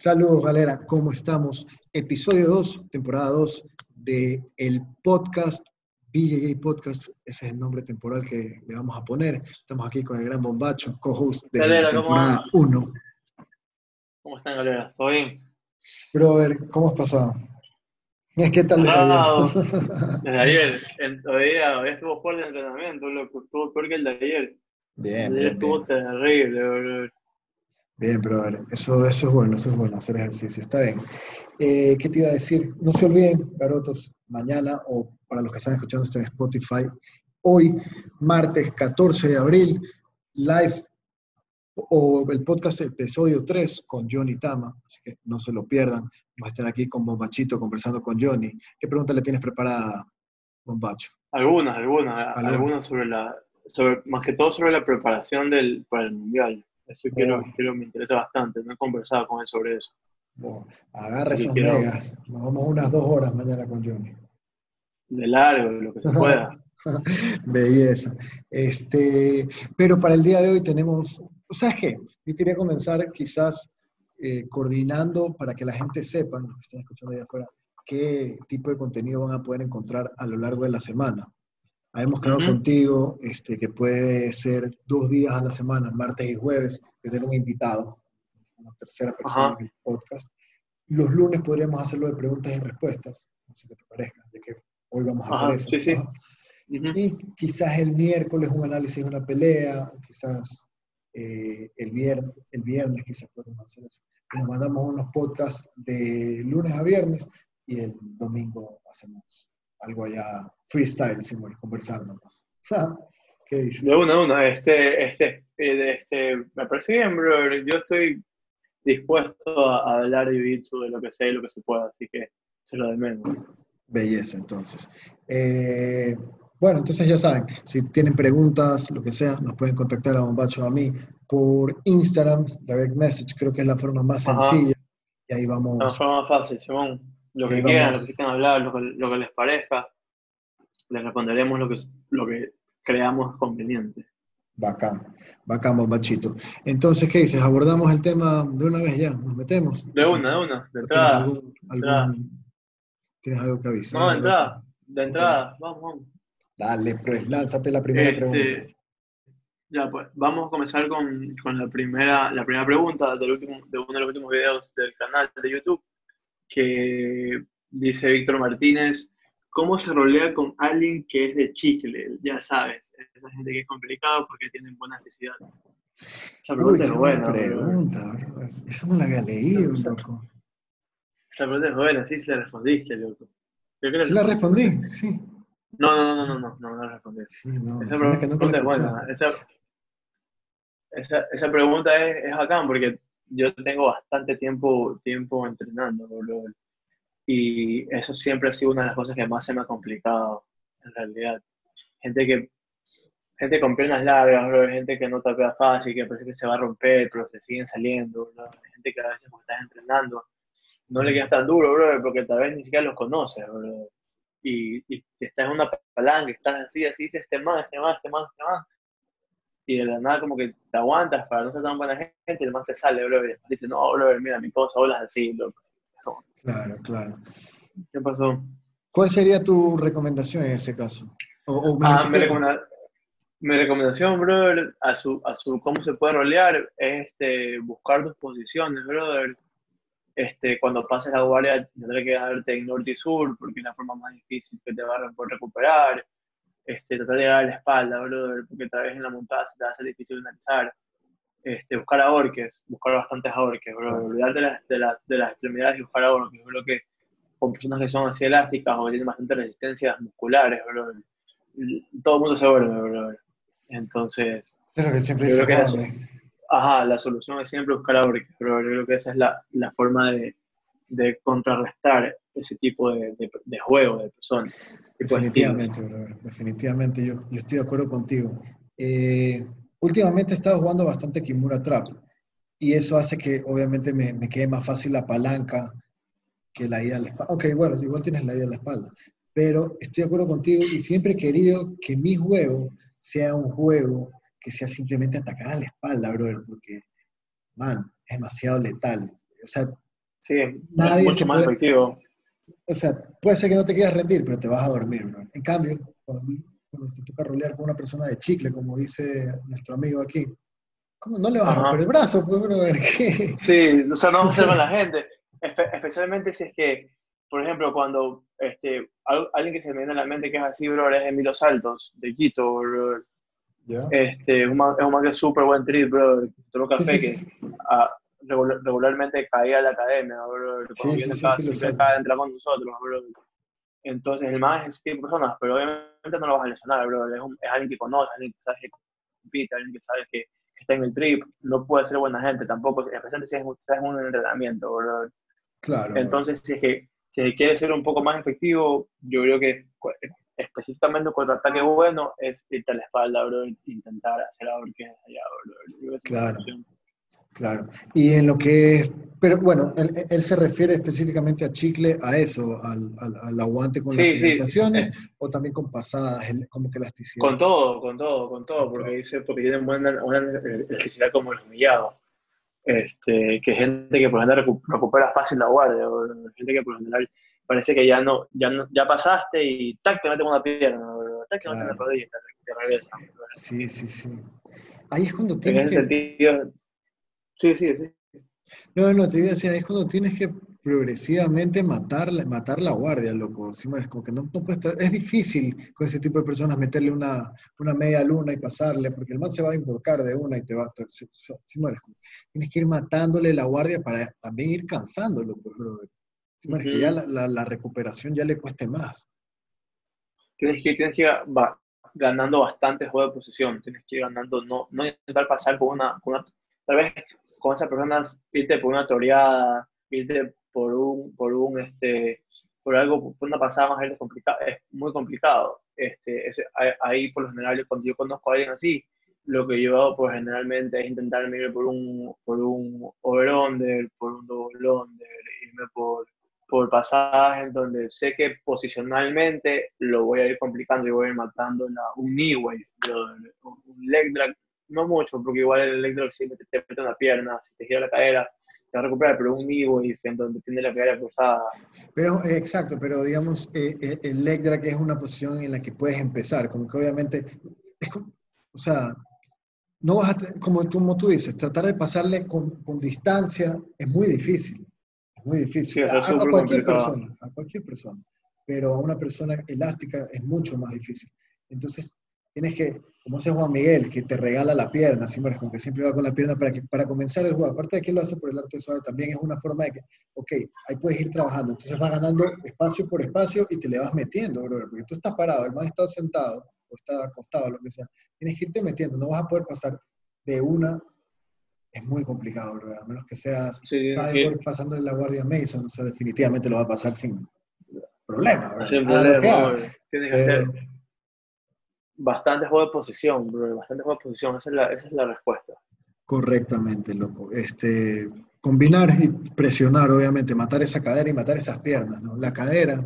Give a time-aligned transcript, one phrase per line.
[0.00, 1.66] Saludos, galera, ¿cómo estamos?
[1.92, 5.62] Episodio 2, temporada 2 de el podcast,
[6.10, 9.42] BJJ Podcast, ese es el nombre temporal que le vamos a poner.
[9.60, 12.92] Estamos aquí con el gran bombacho, co-host de la temporada 1.
[14.22, 14.94] ¿Cómo están, galera?
[14.96, 15.44] ¿Todo bien?
[16.14, 17.34] Brother, ¿cómo has pasado?
[18.34, 20.22] ¿Qué tal desde ayer?
[20.22, 24.56] Desde ayer, en, todavía, estuvo fuerte el entrenamiento, loco, estuvo peor que el de ayer.
[24.96, 27.19] Bien, bien estuvo terrible, bro.
[28.00, 31.02] Bien, brother, eso, eso es bueno, eso es bueno, hacer ejercicio, está bien.
[31.58, 32.74] Eh, ¿Qué te iba a decir?
[32.80, 36.86] No se olviden, garotos, mañana o para los que están escuchando esto en Spotify,
[37.42, 37.76] hoy,
[38.20, 39.82] martes 14 de abril,
[40.32, 40.82] live
[41.74, 46.04] o el podcast episodio 3 con Johnny Tama, así que no se lo pierdan.
[46.38, 48.50] Vamos a estar aquí con Bombachito conversando con Johnny.
[48.78, 50.10] ¿Qué pregunta le tienes preparada,
[50.64, 51.10] Bombacho?
[51.32, 56.12] Algunas, algunas, algunas, sobre la, sobre, más que todo sobre la preparación del, para el
[56.12, 56.64] Mundial.
[56.90, 59.92] Eso quiero, quiero, me interesa bastante, no he conversado con él sobre eso.
[60.34, 64.12] Bueno, agarre esos megas, nos vamos unas dos horas mañana con Johnny.
[65.08, 66.60] De largo, lo que se pueda.
[67.46, 68.16] Belleza.
[68.50, 71.96] Este, pero para el día de hoy tenemos, ¿sabes qué?
[72.24, 73.70] Yo quería comenzar quizás
[74.18, 77.46] eh, coordinando para que la gente sepa, los que estén escuchando allá afuera,
[77.86, 81.28] qué tipo de contenido van a poder encontrar a lo largo de la semana.
[81.94, 86.80] Hemos quedado contigo este, que puede ser dos días a la semana, martes y jueves,
[87.02, 88.00] tener un invitado,
[88.58, 90.28] una tercera persona en el podcast.
[90.86, 94.56] Los lunes podríamos hacerlo de preguntas y respuestas, no sé qué te parezca, de que
[94.90, 95.68] hoy vamos a hacer eso.
[95.70, 95.94] Sí, sí.
[96.68, 100.68] Y quizás el miércoles un análisis de una pelea, o quizás
[101.12, 104.00] eh, el, viernes, el viernes quizás podemos hacer eso.
[104.34, 107.28] Nos mandamos unos podcasts de lunes a viernes
[107.66, 109.49] y el domingo hacemos
[109.80, 112.44] algo allá freestyle, sin conversar nomás.
[113.46, 113.84] ¿Qué dices?
[113.84, 117.56] De una a una, este, este, eh, este, me parece bien, bro.
[117.66, 118.22] Yo estoy
[118.84, 122.08] dispuesto a, hablar de jiu de lo que sé y lo que se pueda, así
[122.12, 122.28] que
[122.64, 123.38] se lo de menos.
[123.88, 124.88] Belleza, entonces.
[125.26, 126.16] Eh,
[126.60, 130.64] bueno, entonces ya saben, si tienen preguntas, lo que sea, nos pueden contactar a Bombacho
[130.64, 130.92] a mí
[131.26, 134.74] por Instagram, direct message, creo que es la forma más sencilla.
[135.28, 135.78] Y ahí vamos.
[135.78, 137.00] La forma más fácil, Simón.
[137.34, 139.88] Lo que quieran, lo que quieran hablar, lo que, lo que les parezca
[140.90, 141.76] les responderemos lo que,
[142.10, 142.52] lo que
[142.82, 144.06] creamos conveniente.
[144.56, 146.36] Bacán, bacán, bombachito.
[146.64, 147.40] Entonces, ¿qué dices?
[147.40, 149.10] ¿Abordamos el tema de una vez ya?
[149.10, 149.92] ¿Nos metemos?
[149.94, 151.26] De una, de una, de entrada.
[153.22, 154.00] ¿Tienes, algo que avisar?
[154.00, 156.06] No, de entrada, de entrada, vamos, vamos.
[156.56, 158.74] Dale, pues, lánzate la primera este, pregunta.
[159.70, 163.78] Ya, pues, vamos a comenzar con, con, la, primera, la primera pregunta del último, de
[163.78, 165.82] uno de los últimos videos del canal de YouTube,
[166.50, 169.10] que dice Víctor Martínez,
[169.50, 172.18] ¿Cómo se rolea con alguien que es de chicle?
[172.22, 175.34] Ya sabes, esa gente que es complicada porque tienen buena necesidad.
[176.40, 177.32] Esa pregunta es buena.
[177.32, 178.16] pregunta,
[178.66, 180.24] Eso no la había leído, loco.
[181.32, 183.28] Esa pregunta es buena, sí se la respondiste, loco.
[183.80, 184.84] ¿Sí la respondí?
[184.84, 185.20] Sí.
[185.78, 187.24] No, no, no, no, no, no, no la respondí.
[187.28, 189.06] Sí, no, esa pregunta es buena.
[189.08, 189.32] Esa,
[190.92, 193.00] esa, esa, pregunta es, es bacán porque
[193.30, 196.08] yo tengo bastante tiempo, tiempo entrenando.
[197.26, 200.44] Y eso siempre ha sido una de las cosas que más se me ha complicado,
[200.84, 201.42] en realidad.
[202.00, 202.50] Gente que
[203.40, 206.54] gente con piernas largas, bro, gente que no tapea fácil, que parece que se va
[206.56, 208.50] a romper, pero se siguen saliendo, bro.
[208.74, 210.24] gente que a veces cuando estás entrenando
[210.88, 213.88] no le quedas tan duro, bro, porque tal vez ni siquiera los conoces, bro.
[214.42, 218.10] Y, y estás en una palanca, estás así, así, dices, este más, este más, este
[218.10, 218.66] más, este más.
[219.70, 222.42] Y de la nada como que te aguantas para no ser tan buena gente, y
[222.42, 225.62] el más te sale, bro, y dices, no, bro, mira, mi cosa, hablas así, loco.
[226.42, 227.16] Claro, claro.
[227.92, 228.42] ¿Qué pasó?
[228.90, 231.06] ¿Cuál sería tu recomendación en ese caso?
[231.46, 232.08] O, ah,
[233.38, 238.16] mi, recomendación, brother, a su, a su cómo se puede rolear es este, buscar tus
[238.16, 239.36] posiciones, brother.
[240.16, 243.74] Este, cuando pases la guardia tendré que darte en norte y sur porque es la
[243.74, 246.04] forma más difícil que te va a poder recuperar.
[246.70, 249.64] Este, tratar de a la espalda, brother, porque tal vez en la montada se te
[249.64, 250.72] va a ser difícil analizar
[251.42, 254.06] este, buscar a orques, buscar bastantes orques, bro.
[254.06, 256.40] Olvidar de, las, de, de las extremidades y buscar a orques.
[256.44, 256.80] Creo que
[257.38, 260.92] con personas que son así elásticas o que tienen bastante resistencias musculares, bro,
[262.04, 263.16] todo el mundo se vuelve.
[263.68, 265.66] Entonces, es que siempre creo que la,
[266.50, 269.72] ajá, la solución es siempre buscar a orques, pero creo que esa es la, la
[269.72, 270.36] forma de,
[270.90, 274.54] de, contrarrestar ese tipo de, de, juego de personas.
[274.98, 275.80] Definitivamente.
[276.22, 278.40] Definitivamente, yo, yo estoy de acuerdo contigo.
[278.76, 279.46] Eh,
[279.80, 281.88] últimamente he estado jugando bastante Kimura Trap
[282.58, 285.72] y eso hace que obviamente me, me quede más fácil la palanca
[286.52, 287.34] que la ida a la espalda.
[287.34, 288.92] Ok, bueno, igual tienes la ida a la espalda,
[289.32, 294.10] pero estoy de acuerdo contigo y siempre he querido que mi juego sea un juego
[294.40, 296.82] que sea simplemente atacar a la espalda, brother, porque,
[297.56, 299.12] man, es demasiado letal.
[299.42, 299.70] O sea,
[300.22, 300.36] Sí,
[300.74, 301.98] Nadie mucho más efectivo.
[302.66, 305.26] O sea, puede ser que no te quieras rendir, pero te vas a dormir, bro.
[305.32, 306.24] En cambio, cuando,
[306.94, 310.26] te toca rolear con una persona de chicle, como dice nuestro amigo aquí,
[310.98, 312.56] ¿cómo no le vas a romper el brazo, pues, bro?
[313.38, 315.06] Sí, o sea, no observa a la gente.
[315.40, 316.90] especialmente si es que,
[317.28, 320.68] por ejemplo, cuando este, alguien que se me viene a la mente que es así,
[320.68, 323.02] bro, es Emilio Saltos, de Quito, bro.
[323.90, 326.28] Este, es un man, que es súper buen trip, bro.
[326.50, 327.14] Tomó café que
[328.30, 330.66] regularmente caía a la academia, bro.
[330.78, 333.02] Cuando viene acá, siempre acá entra con nosotros, bro.
[333.82, 337.14] Entonces, el más es tipo personas, pero obviamente no lo vas a lesionar, bro.
[337.14, 338.68] Es, es alguien que conoce, alguien que sabe que
[339.22, 340.24] compite, alguien que sabe que
[340.58, 341.24] está en el trip.
[341.40, 345.08] No puede ser buena gente tampoco, especialmente si es, si es un entrenamiento, bro.
[345.60, 345.96] Claro.
[345.96, 349.66] Entonces, si es que si quiere ser un poco más efectivo, yo creo que
[350.36, 354.84] específicamente contra ataque bueno es irte a la espalda, bro, intentar hacer a ver qué
[354.84, 355.98] es allá, bro.
[356.04, 356.38] Claro.
[357.40, 357.68] Claro.
[357.94, 362.90] Y en lo que pero bueno, él, se refiere específicamente a chicle, a eso, al,
[362.98, 367.22] al, aguante con las finalizaciones, o también con pasadas, como que elasticidad.
[367.22, 371.40] Con todo, con todo, con todo, porque dice, porque tienen buena, una elasticidad como el
[371.40, 371.98] humillado.
[372.64, 376.74] Este, que gente que por lo general recupera fácil la guardia, o gente que por
[376.74, 377.10] lo general
[377.46, 380.94] parece que ya no, ya no, ya pasaste y tac, te meten una pierna,
[381.28, 382.90] tac, te meten la rodilla, te, regresa.
[383.34, 384.08] Sí, sí, sí.
[384.88, 386.52] Ahí es cuando tienes En ese sentido,
[387.40, 387.90] sí, sí, sí.
[388.74, 390.28] No, no, te iba a decir, ahí es cuando tienes que
[390.62, 393.50] progresivamente matar, matar la guardia, loco.
[393.50, 394.44] es como que no, no
[394.78, 399.14] es difícil con ese tipo de personas meterle una, una, media luna y pasarle, porque
[399.14, 400.72] el man se va a invocar de una y te va a...
[402.32, 405.88] tienes que ir matándole la guardia para también ir cansándolo, pues, brother.
[406.62, 409.08] que ya la, la, recuperación ya le cueste más.
[410.36, 411.08] Tienes que, tienes que ir
[411.94, 415.98] ganando bastante juego de posición, tienes que ir ganando, no, no intentar pasar con una,
[416.02, 416.24] con una
[416.66, 416.94] tal vez
[417.40, 422.22] con esas personas irte por una toreada, irte por un, por un, este,
[422.62, 425.60] por algo, por una pasada más es complicado, es muy complicado.
[425.76, 426.30] Este,
[426.80, 428.84] ahí por lo general, cuando yo conozco a alguien así,
[429.24, 434.12] lo que yo hago pues generalmente es intentar irme por un, por un over-under, por
[434.14, 435.08] un double-under,
[435.42, 436.06] irme por,
[436.48, 441.10] por pasadas en donde sé que posicionalmente lo voy a ir complicando y voy a
[441.10, 441.66] ir matando
[441.96, 444.36] un knee un leg drag,
[444.70, 447.80] no mucho, porque igual el drag si te, te mete una pierna, si te gira
[447.80, 448.30] la cadera,
[448.70, 451.42] te va a recuperar, pero un y en donde tiene la cadera cruzada.
[451.94, 455.60] Pero, eh, exacto, pero digamos, eh, eh, el leg drag es una posición en la
[455.60, 457.26] que puedes empezar, como que obviamente,
[457.80, 458.12] es como,
[458.52, 458.94] o sea,
[459.80, 464.06] no vas a, como, como tú dices, tratar de pasarle con, con distancia es muy
[464.06, 464.66] difícil,
[465.16, 468.00] es muy difícil, a, a, cualquier persona, a cualquier persona,
[468.46, 471.10] pero a una persona elástica es mucho más difícil.
[471.48, 471.92] Entonces,
[472.32, 475.84] tienes que como hace Juan Miguel, que te regala la pierna, siempre, como que siempre
[475.84, 477.52] va con la pierna para, que, para comenzar el juego.
[477.52, 479.80] Aparte de que lo hace por el arte suave, también es una forma de que,
[480.14, 480.32] ok,
[480.68, 481.52] ahí puedes ir trabajando.
[481.52, 485.14] Entonces vas ganando espacio por espacio y te le vas metiendo, bro, porque tú estás
[485.14, 487.86] parado, el man está sentado o está acostado, lo que sea.
[488.18, 489.80] Tienes que irte metiendo, no vas a poder pasar
[490.26, 490.78] de una.
[491.72, 493.94] Es muy complicado, a menos que seas sí,
[494.44, 497.26] pasando en la guardia Mason, o sea, definitivamente lo va a pasar sin
[498.06, 498.66] problema.
[498.66, 499.54] Sin problema,
[499.90, 500.69] tienes que hacer
[502.00, 505.06] bastante juego de posición, bro, bastante juego de posición, esa es la, esa es la
[505.06, 505.52] respuesta.
[506.04, 507.30] Correctamente, loco.
[507.30, 508.08] Este,
[508.40, 512.16] combinar y presionar, obviamente, matar esa cadera y matar esas piernas, ¿no?
[512.16, 512.84] La cadera,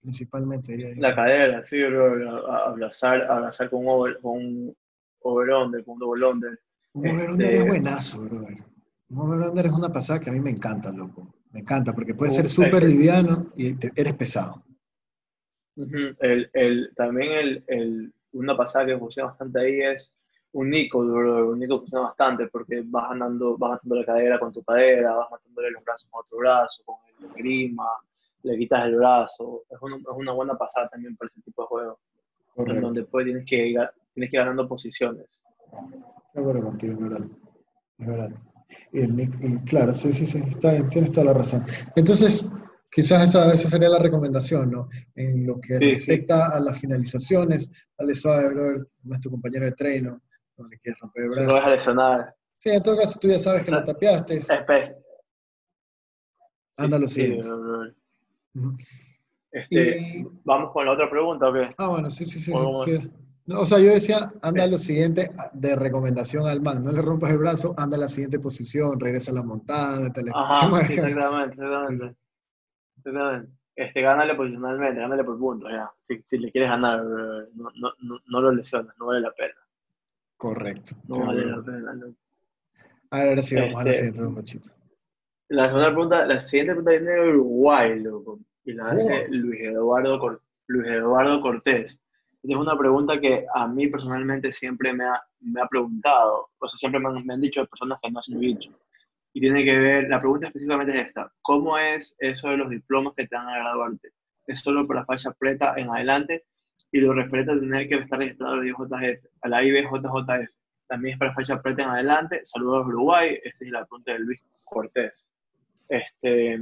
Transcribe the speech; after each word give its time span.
principalmente. 0.00 0.96
La 0.96 1.14
cadera, 1.14 1.64
sí, 1.64 1.82
bro, 1.82 2.50
abrazar, 2.50 3.22
abrazar 3.30 3.70
con 3.70 3.80
un, 3.80 3.88
over, 3.88 4.18
con 4.20 4.32
un 4.32 4.76
con 5.22 5.94
un 5.94 5.98
double-under. 5.98 6.58
Un 6.94 7.08
over-under 7.08 7.52
este, 7.52 7.58
es 7.58 7.68
buenazo, 7.68 8.20
bro. 8.22 8.46
Un 9.10 9.18
over-under 9.18 9.66
es 9.66 9.72
una 9.72 9.92
pasada 9.92 10.18
que 10.18 10.30
a 10.30 10.32
mí 10.32 10.40
me 10.40 10.50
encanta, 10.50 10.90
loco. 10.90 11.34
Me 11.52 11.60
encanta, 11.60 11.94
porque 11.94 12.14
puede 12.14 12.32
ser 12.32 12.48
súper 12.48 12.82
liviano 12.84 13.50
y 13.54 13.76
eres 13.94 14.14
pesado 14.14 14.64
el, 15.76 16.50
el, 16.52 16.92
también 16.94 17.32
el, 17.32 17.64
el, 17.66 18.12
una 18.32 18.56
pasada 18.56 18.86
que 18.86 18.98
funciona 18.98 19.30
bastante 19.30 19.60
ahí 19.60 19.80
es 19.80 20.12
un 20.52 20.70
Nico, 20.70 20.98
un 20.98 21.58
Nico 21.58 21.78
funciona 21.78 22.06
bastante 22.08 22.46
porque 22.48 22.82
vas 22.84 23.10
ganando, 23.10 23.56
vas 23.56 23.72
matando 23.72 23.94
la 23.96 24.04
cadera 24.04 24.38
con 24.38 24.52
tu 24.52 24.62
cadera, 24.62 25.14
vas 25.14 25.30
matándole 25.30 25.70
los 25.70 25.84
brazos 25.84 26.08
con 26.10 26.20
otro 26.20 26.38
brazo, 26.38 26.82
con 26.84 26.96
el 27.22 27.34
grima, 27.34 27.88
le 28.42 28.58
quitas 28.58 28.86
el 28.86 28.96
brazo. 28.96 29.62
Es, 29.70 29.76
es 29.76 30.16
una 30.16 30.32
buena 30.32 30.54
pasada 30.56 30.88
también 30.88 31.16
para 31.16 31.30
ese 31.30 31.40
tipo 31.40 31.62
de 31.62 31.68
juego. 31.68 31.98
En 32.56 32.80
donde 32.82 33.00
después 33.00 33.24
tienes 33.24 33.46
que, 33.46 33.66
ir, 33.68 33.80
tienes 34.12 34.30
que 34.30 34.36
ir 34.36 34.42
ganando 34.42 34.68
posiciones. 34.68 35.26
De 36.34 36.40
acuerdo 36.40 36.64
contigo, 36.64 36.92
es 36.92 37.00
verdad. 37.00 37.26
Es 37.98 38.06
verdad. 38.06 38.30
Y, 38.90 39.00
el, 39.00 39.20
y 39.20 39.58
claro, 39.64 39.92
sí, 39.94 40.12
sí, 40.12 40.26
sí, 40.26 40.42
está, 40.46 40.86
tienes 40.88 41.10
toda 41.12 41.26
la 41.26 41.34
razón. 41.34 41.64
Entonces, 41.96 42.44
Quizás 42.94 43.30
esa, 43.30 43.54
esa, 43.54 43.70
sería 43.70 43.88
la 43.88 43.98
recomendación, 43.98 44.70
¿no? 44.70 44.90
En 45.14 45.46
lo 45.46 45.58
que 45.58 45.78
respecta 45.78 46.48
a 46.48 46.60
las 46.60 46.78
finalizaciones, 46.78 47.70
dale 47.96 48.14
suave, 48.14 48.50
brother, 48.50 48.86
no 49.04 49.14
es 49.14 49.20
tu 49.22 49.30
compañero 49.30 49.64
de 49.64 49.72
treino, 49.72 50.20
no 50.58 50.68
le 50.68 50.78
quieres 50.78 51.00
romper 51.00 51.22
el 51.22 51.28
brazo. 51.30 51.46
no 51.48 51.54
vas 51.54 51.66
a 51.66 51.70
lesionar. 51.70 52.34
Sí, 52.58 52.68
en 52.68 52.82
todo 52.82 52.98
caso 52.98 53.18
tú 53.18 53.28
ya 53.28 53.38
sabes 53.38 53.64
que 53.64 53.70
lo 53.72 53.82
tapiaste. 53.82 54.36
Es 54.36 54.48
Anda 56.76 56.98
lo 56.98 57.08
siguiente. 57.08 57.48
Este, 59.50 60.26
¿Vamos 60.44 60.72
con 60.72 60.84
la 60.84 60.92
otra 60.92 61.08
pregunta 61.08 61.48
o 61.48 61.52
qué? 61.52 61.74
Ah, 61.78 61.88
bueno, 61.88 62.10
sí, 62.10 62.26
sí, 62.26 62.40
sí. 62.40 62.52
o 62.52 63.66
sea, 63.66 63.78
yo 63.78 63.92
decía, 63.92 64.28
anda 64.42 64.66
lo 64.66 64.78
siguiente 64.78 65.30
de 65.54 65.76
recomendación 65.76 66.46
al 66.46 66.60
man, 66.60 66.82
no 66.82 66.92
le 66.92 67.02
rompas 67.02 67.30
el 67.30 67.38
brazo, 67.38 67.74
anda 67.76 67.96
a 67.96 68.00
la 68.00 68.08
siguiente 68.08 68.38
posición, 68.38 69.00
regresa 69.00 69.30
a 69.30 69.34
la 69.34 69.42
montada, 69.42 70.10
te 70.12 70.22
Ajá, 70.32 70.80
exactamente, 70.80 71.54
exactamente. 71.54 72.21
Este, 73.74 74.02
gánale 74.02 74.34
posicionalmente, 74.34 75.00
gánale 75.00 75.24
por 75.24 75.38
puntos, 75.38 75.70
ya. 75.70 75.90
Si, 76.02 76.22
si, 76.24 76.38
le 76.38 76.52
quieres 76.52 76.70
ganar, 76.70 77.02
no, 77.04 77.70
no, 77.74 77.92
no, 78.00 78.20
no, 78.26 78.40
lo 78.40 78.52
lesionas, 78.52 78.94
no 78.98 79.06
vale 79.06 79.20
la 79.20 79.32
pena. 79.32 79.54
Correcto. 80.36 80.94
No 81.08 81.26
vale 81.26 81.46
la 81.46 81.62
pena. 81.62 81.94
Ahora 83.10 83.42
sí, 83.42 83.54
vamos 83.54 83.76
a 83.76 83.84
la 83.84 83.90
este, 83.90 84.06
siguiente, 84.06 84.34
Machito. 84.34 84.70
La 85.48 85.66
segunda 85.66 85.88
pregunta, 85.88 86.26
la 86.26 86.40
siguiente 86.40 86.72
pregunta 86.72 86.90
viene 86.92 87.12
de 87.12 87.30
Uruguay, 87.30 88.00
loco, 88.00 88.40
y 88.64 88.72
la 88.72 88.90
hace 88.90 89.28
Luis 89.28 89.60
Eduardo, 89.60 90.40
Luis 90.66 90.88
Eduardo 90.88 91.40
Cortés. 91.40 92.00
Es 92.42 92.56
una 92.56 92.76
pregunta 92.76 93.20
que 93.20 93.46
a 93.54 93.68
mí 93.68 93.86
personalmente 93.86 94.50
siempre 94.50 94.92
me 94.92 95.04
ha, 95.04 95.22
me 95.40 95.60
ha 95.60 95.66
preguntado, 95.66 96.48
o 96.58 96.68
sea, 96.68 96.78
siempre 96.78 97.00
me 97.00 97.08
han, 97.08 97.26
me 97.26 97.34
han 97.34 97.40
dicho 97.40 97.64
personas 97.66 97.98
que 98.02 98.10
no 98.10 98.18
hacen 98.18 98.40
dicho. 98.40 98.70
Y 99.34 99.40
tiene 99.40 99.64
que 99.64 99.78
ver, 99.78 100.08
la 100.08 100.18
pregunta 100.20 100.48
específicamente 100.48 100.94
es 100.94 101.06
esta, 101.06 101.32
¿cómo 101.40 101.78
es 101.78 102.14
eso 102.18 102.50
de 102.50 102.58
los 102.58 102.68
diplomas 102.68 103.14
que 103.16 103.26
te 103.26 103.34
dan 103.34 103.48
a 103.48 103.58
graduarte? 103.60 104.10
¿Es 104.46 104.60
solo 104.60 104.86
para 104.86 105.06
falla 105.06 105.32
preta 105.32 105.74
en 105.76 105.88
adelante? 105.88 106.44
Y 106.90 107.00
lo 107.00 107.14
referente 107.14 107.52
a 107.52 107.58
tener 107.58 107.88
que 107.88 107.94
estar 107.94 108.18
registrado 108.18 108.54
a 108.54 108.56
la 108.58 108.66
IBJJF, 108.66 109.26
a 109.40 109.48
la 109.48 109.64
IBJJF. 109.64 110.50
También 110.86 111.14
es 111.14 111.18
para 111.18 111.32
falla 111.32 111.62
preta 111.62 111.82
en 111.84 111.88
adelante. 111.88 112.40
Saludos 112.44 112.86
Uruguay, 112.88 113.38
esta 113.42 113.64
es 113.64 113.70
la 113.70 113.86
pregunta 113.86 114.12
de 114.12 114.18
Luis 114.18 114.42
Cortés. 114.64 115.24
Este, 115.88 116.58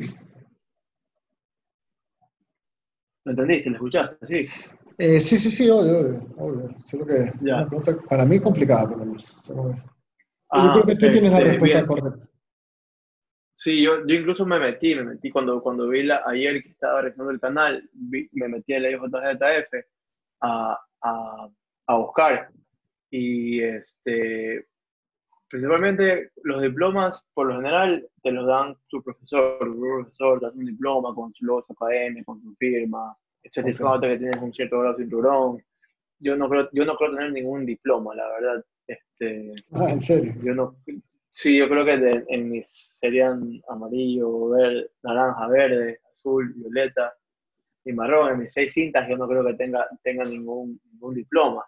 ¿Lo 3.25 3.33
entendiste? 3.33 3.71
¿Lo 3.71 3.77
escuchaste? 3.77 4.27
Sí. 4.27 4.49
Eh, 4.99 5.19
sí, 5.19 5.39
sí, 5.39 5.51
sí, 5.51 5.71
obvio, 5.71 6.27
obvio. 6.37 6.77
Solo 6.85 7.07
que 7.07 7.33
una 7.41 7.67
pregunta 7.67 7.97
para 8.09 8.25
mí 8.25 8.39
complicada, 8.39 8.89
por 8.89 8.99
lo 8.99 9.07
menos. 9.07 9.43
yo 9.49 9.73
ah, 10.51 10.71
creo 10.73 10.85
que 10.85 10.95
tú 10.95 11.11
tienes 11.11 11.33
la 11.33 11.39
este, 11.39 11.51
respuesta 11.51 11.87
correcta. 11.87 12.27
Sí, 13.63 13.83
yo, 13.83 14.07
yo 14.07 14.15
incluso 14.15 14.47
me 14.47 14.59
metí, 14.59 14.95
me 14.95 15.05
metí 15.05 15.31
cuando, 15.31 15.61
cuando 15.61 15.87
vi 15.87 16.03
la, 16.03 16.23
ayer 16.25 16.63
que 16.63 16.71
estaba 16.71 17.03
revisando 17.03 17.31
el 17.31 17.39
canal, 17.39 17.91
me 17.93 18.49
metí 18.49 18.73
en 18.73 18.83
la 18.85 18.91
IJZF 18.91 19.85
a, 20.41 20.81
a, 21.03 21.49
a 21.87 21.95
buscar. 21.95 22.49
Y 23.11 23.61
este, 23.61 24.67
principalmente 25.47 26.31
los 26.43 26.63
diplomas, 26.63 27.29
por 27.35 27.49
lo 27.49 27.57
general, 27.57 28.09
te 28.23 28.31
los 28.31 28.47
dan 28.47 28.77
tu 28.89 29.03
profesor. 29.03 29.59
Tu 29.59 29.79
profesor 29.79 30.41
te 30.41 30.47
da 30.47 30.53
un 30.53 30.65
diploma 30.65 31.15
con 31.15 31.35
su 31.35 31.45
logo 31.45 31.63
académico, 31.69 32.33
con 32.33 32.43
su 32.43 32.55
firma, 32.55 33.15
certificado 33.51 34.01
que 34.01 34.17
tienes 34.17 34.41
un 34.41 34.55
cierto 34.55 34.79
grado 34.81 34.97
de 34.97 35.03
cinturón. 35.03 35.63
Yo 36.19 36.35
no 36.35 36.49
creo, 36.49 36.71
yo 36.73 36.87
no 36.87 36.97
creo 36.97 37.15
tener 37.15 37.31
ningún 37.31 37.67
diploma, 37.67 38.15
la 38.15 38.27
verdad. 38.27 38.65
Este, 38.87 39.53
ah, 39.75 39.91
¿en 39.91 40.01
serio? 40.01 40.33
Yo 40.43 40.55
no, 40.55 40.77
sí, 41.31 41.57
yo 41.57 41.69
creo 41.69 41.85
que 41.85 42.25
en 42.29 42.51
mis 42.51 42.99
serían 42.99 43.63
amarillo, 43.69 44.51
verde, 44.51 44.91
naranja, 45.03 45.49
verde, 45.49 46.01
azul, 46.13 46.53
violeta 46.55 47.15
y 47.85 47.93
marrón. 47.93 48.33
En 48.33 48.39
mis 48.41 48.53
seis 48.53 48.73
cintas 48.73 49.09
yo 49.09 49.17
no 49.17 49.27
creo 49.27 49.45
que 49.45 49.55
tenga, 49.55 49.89
tenga 50.03 50.25
ningún, 50.25 50.79
ningún 50.93 51.15
diploma. 51.15 51.65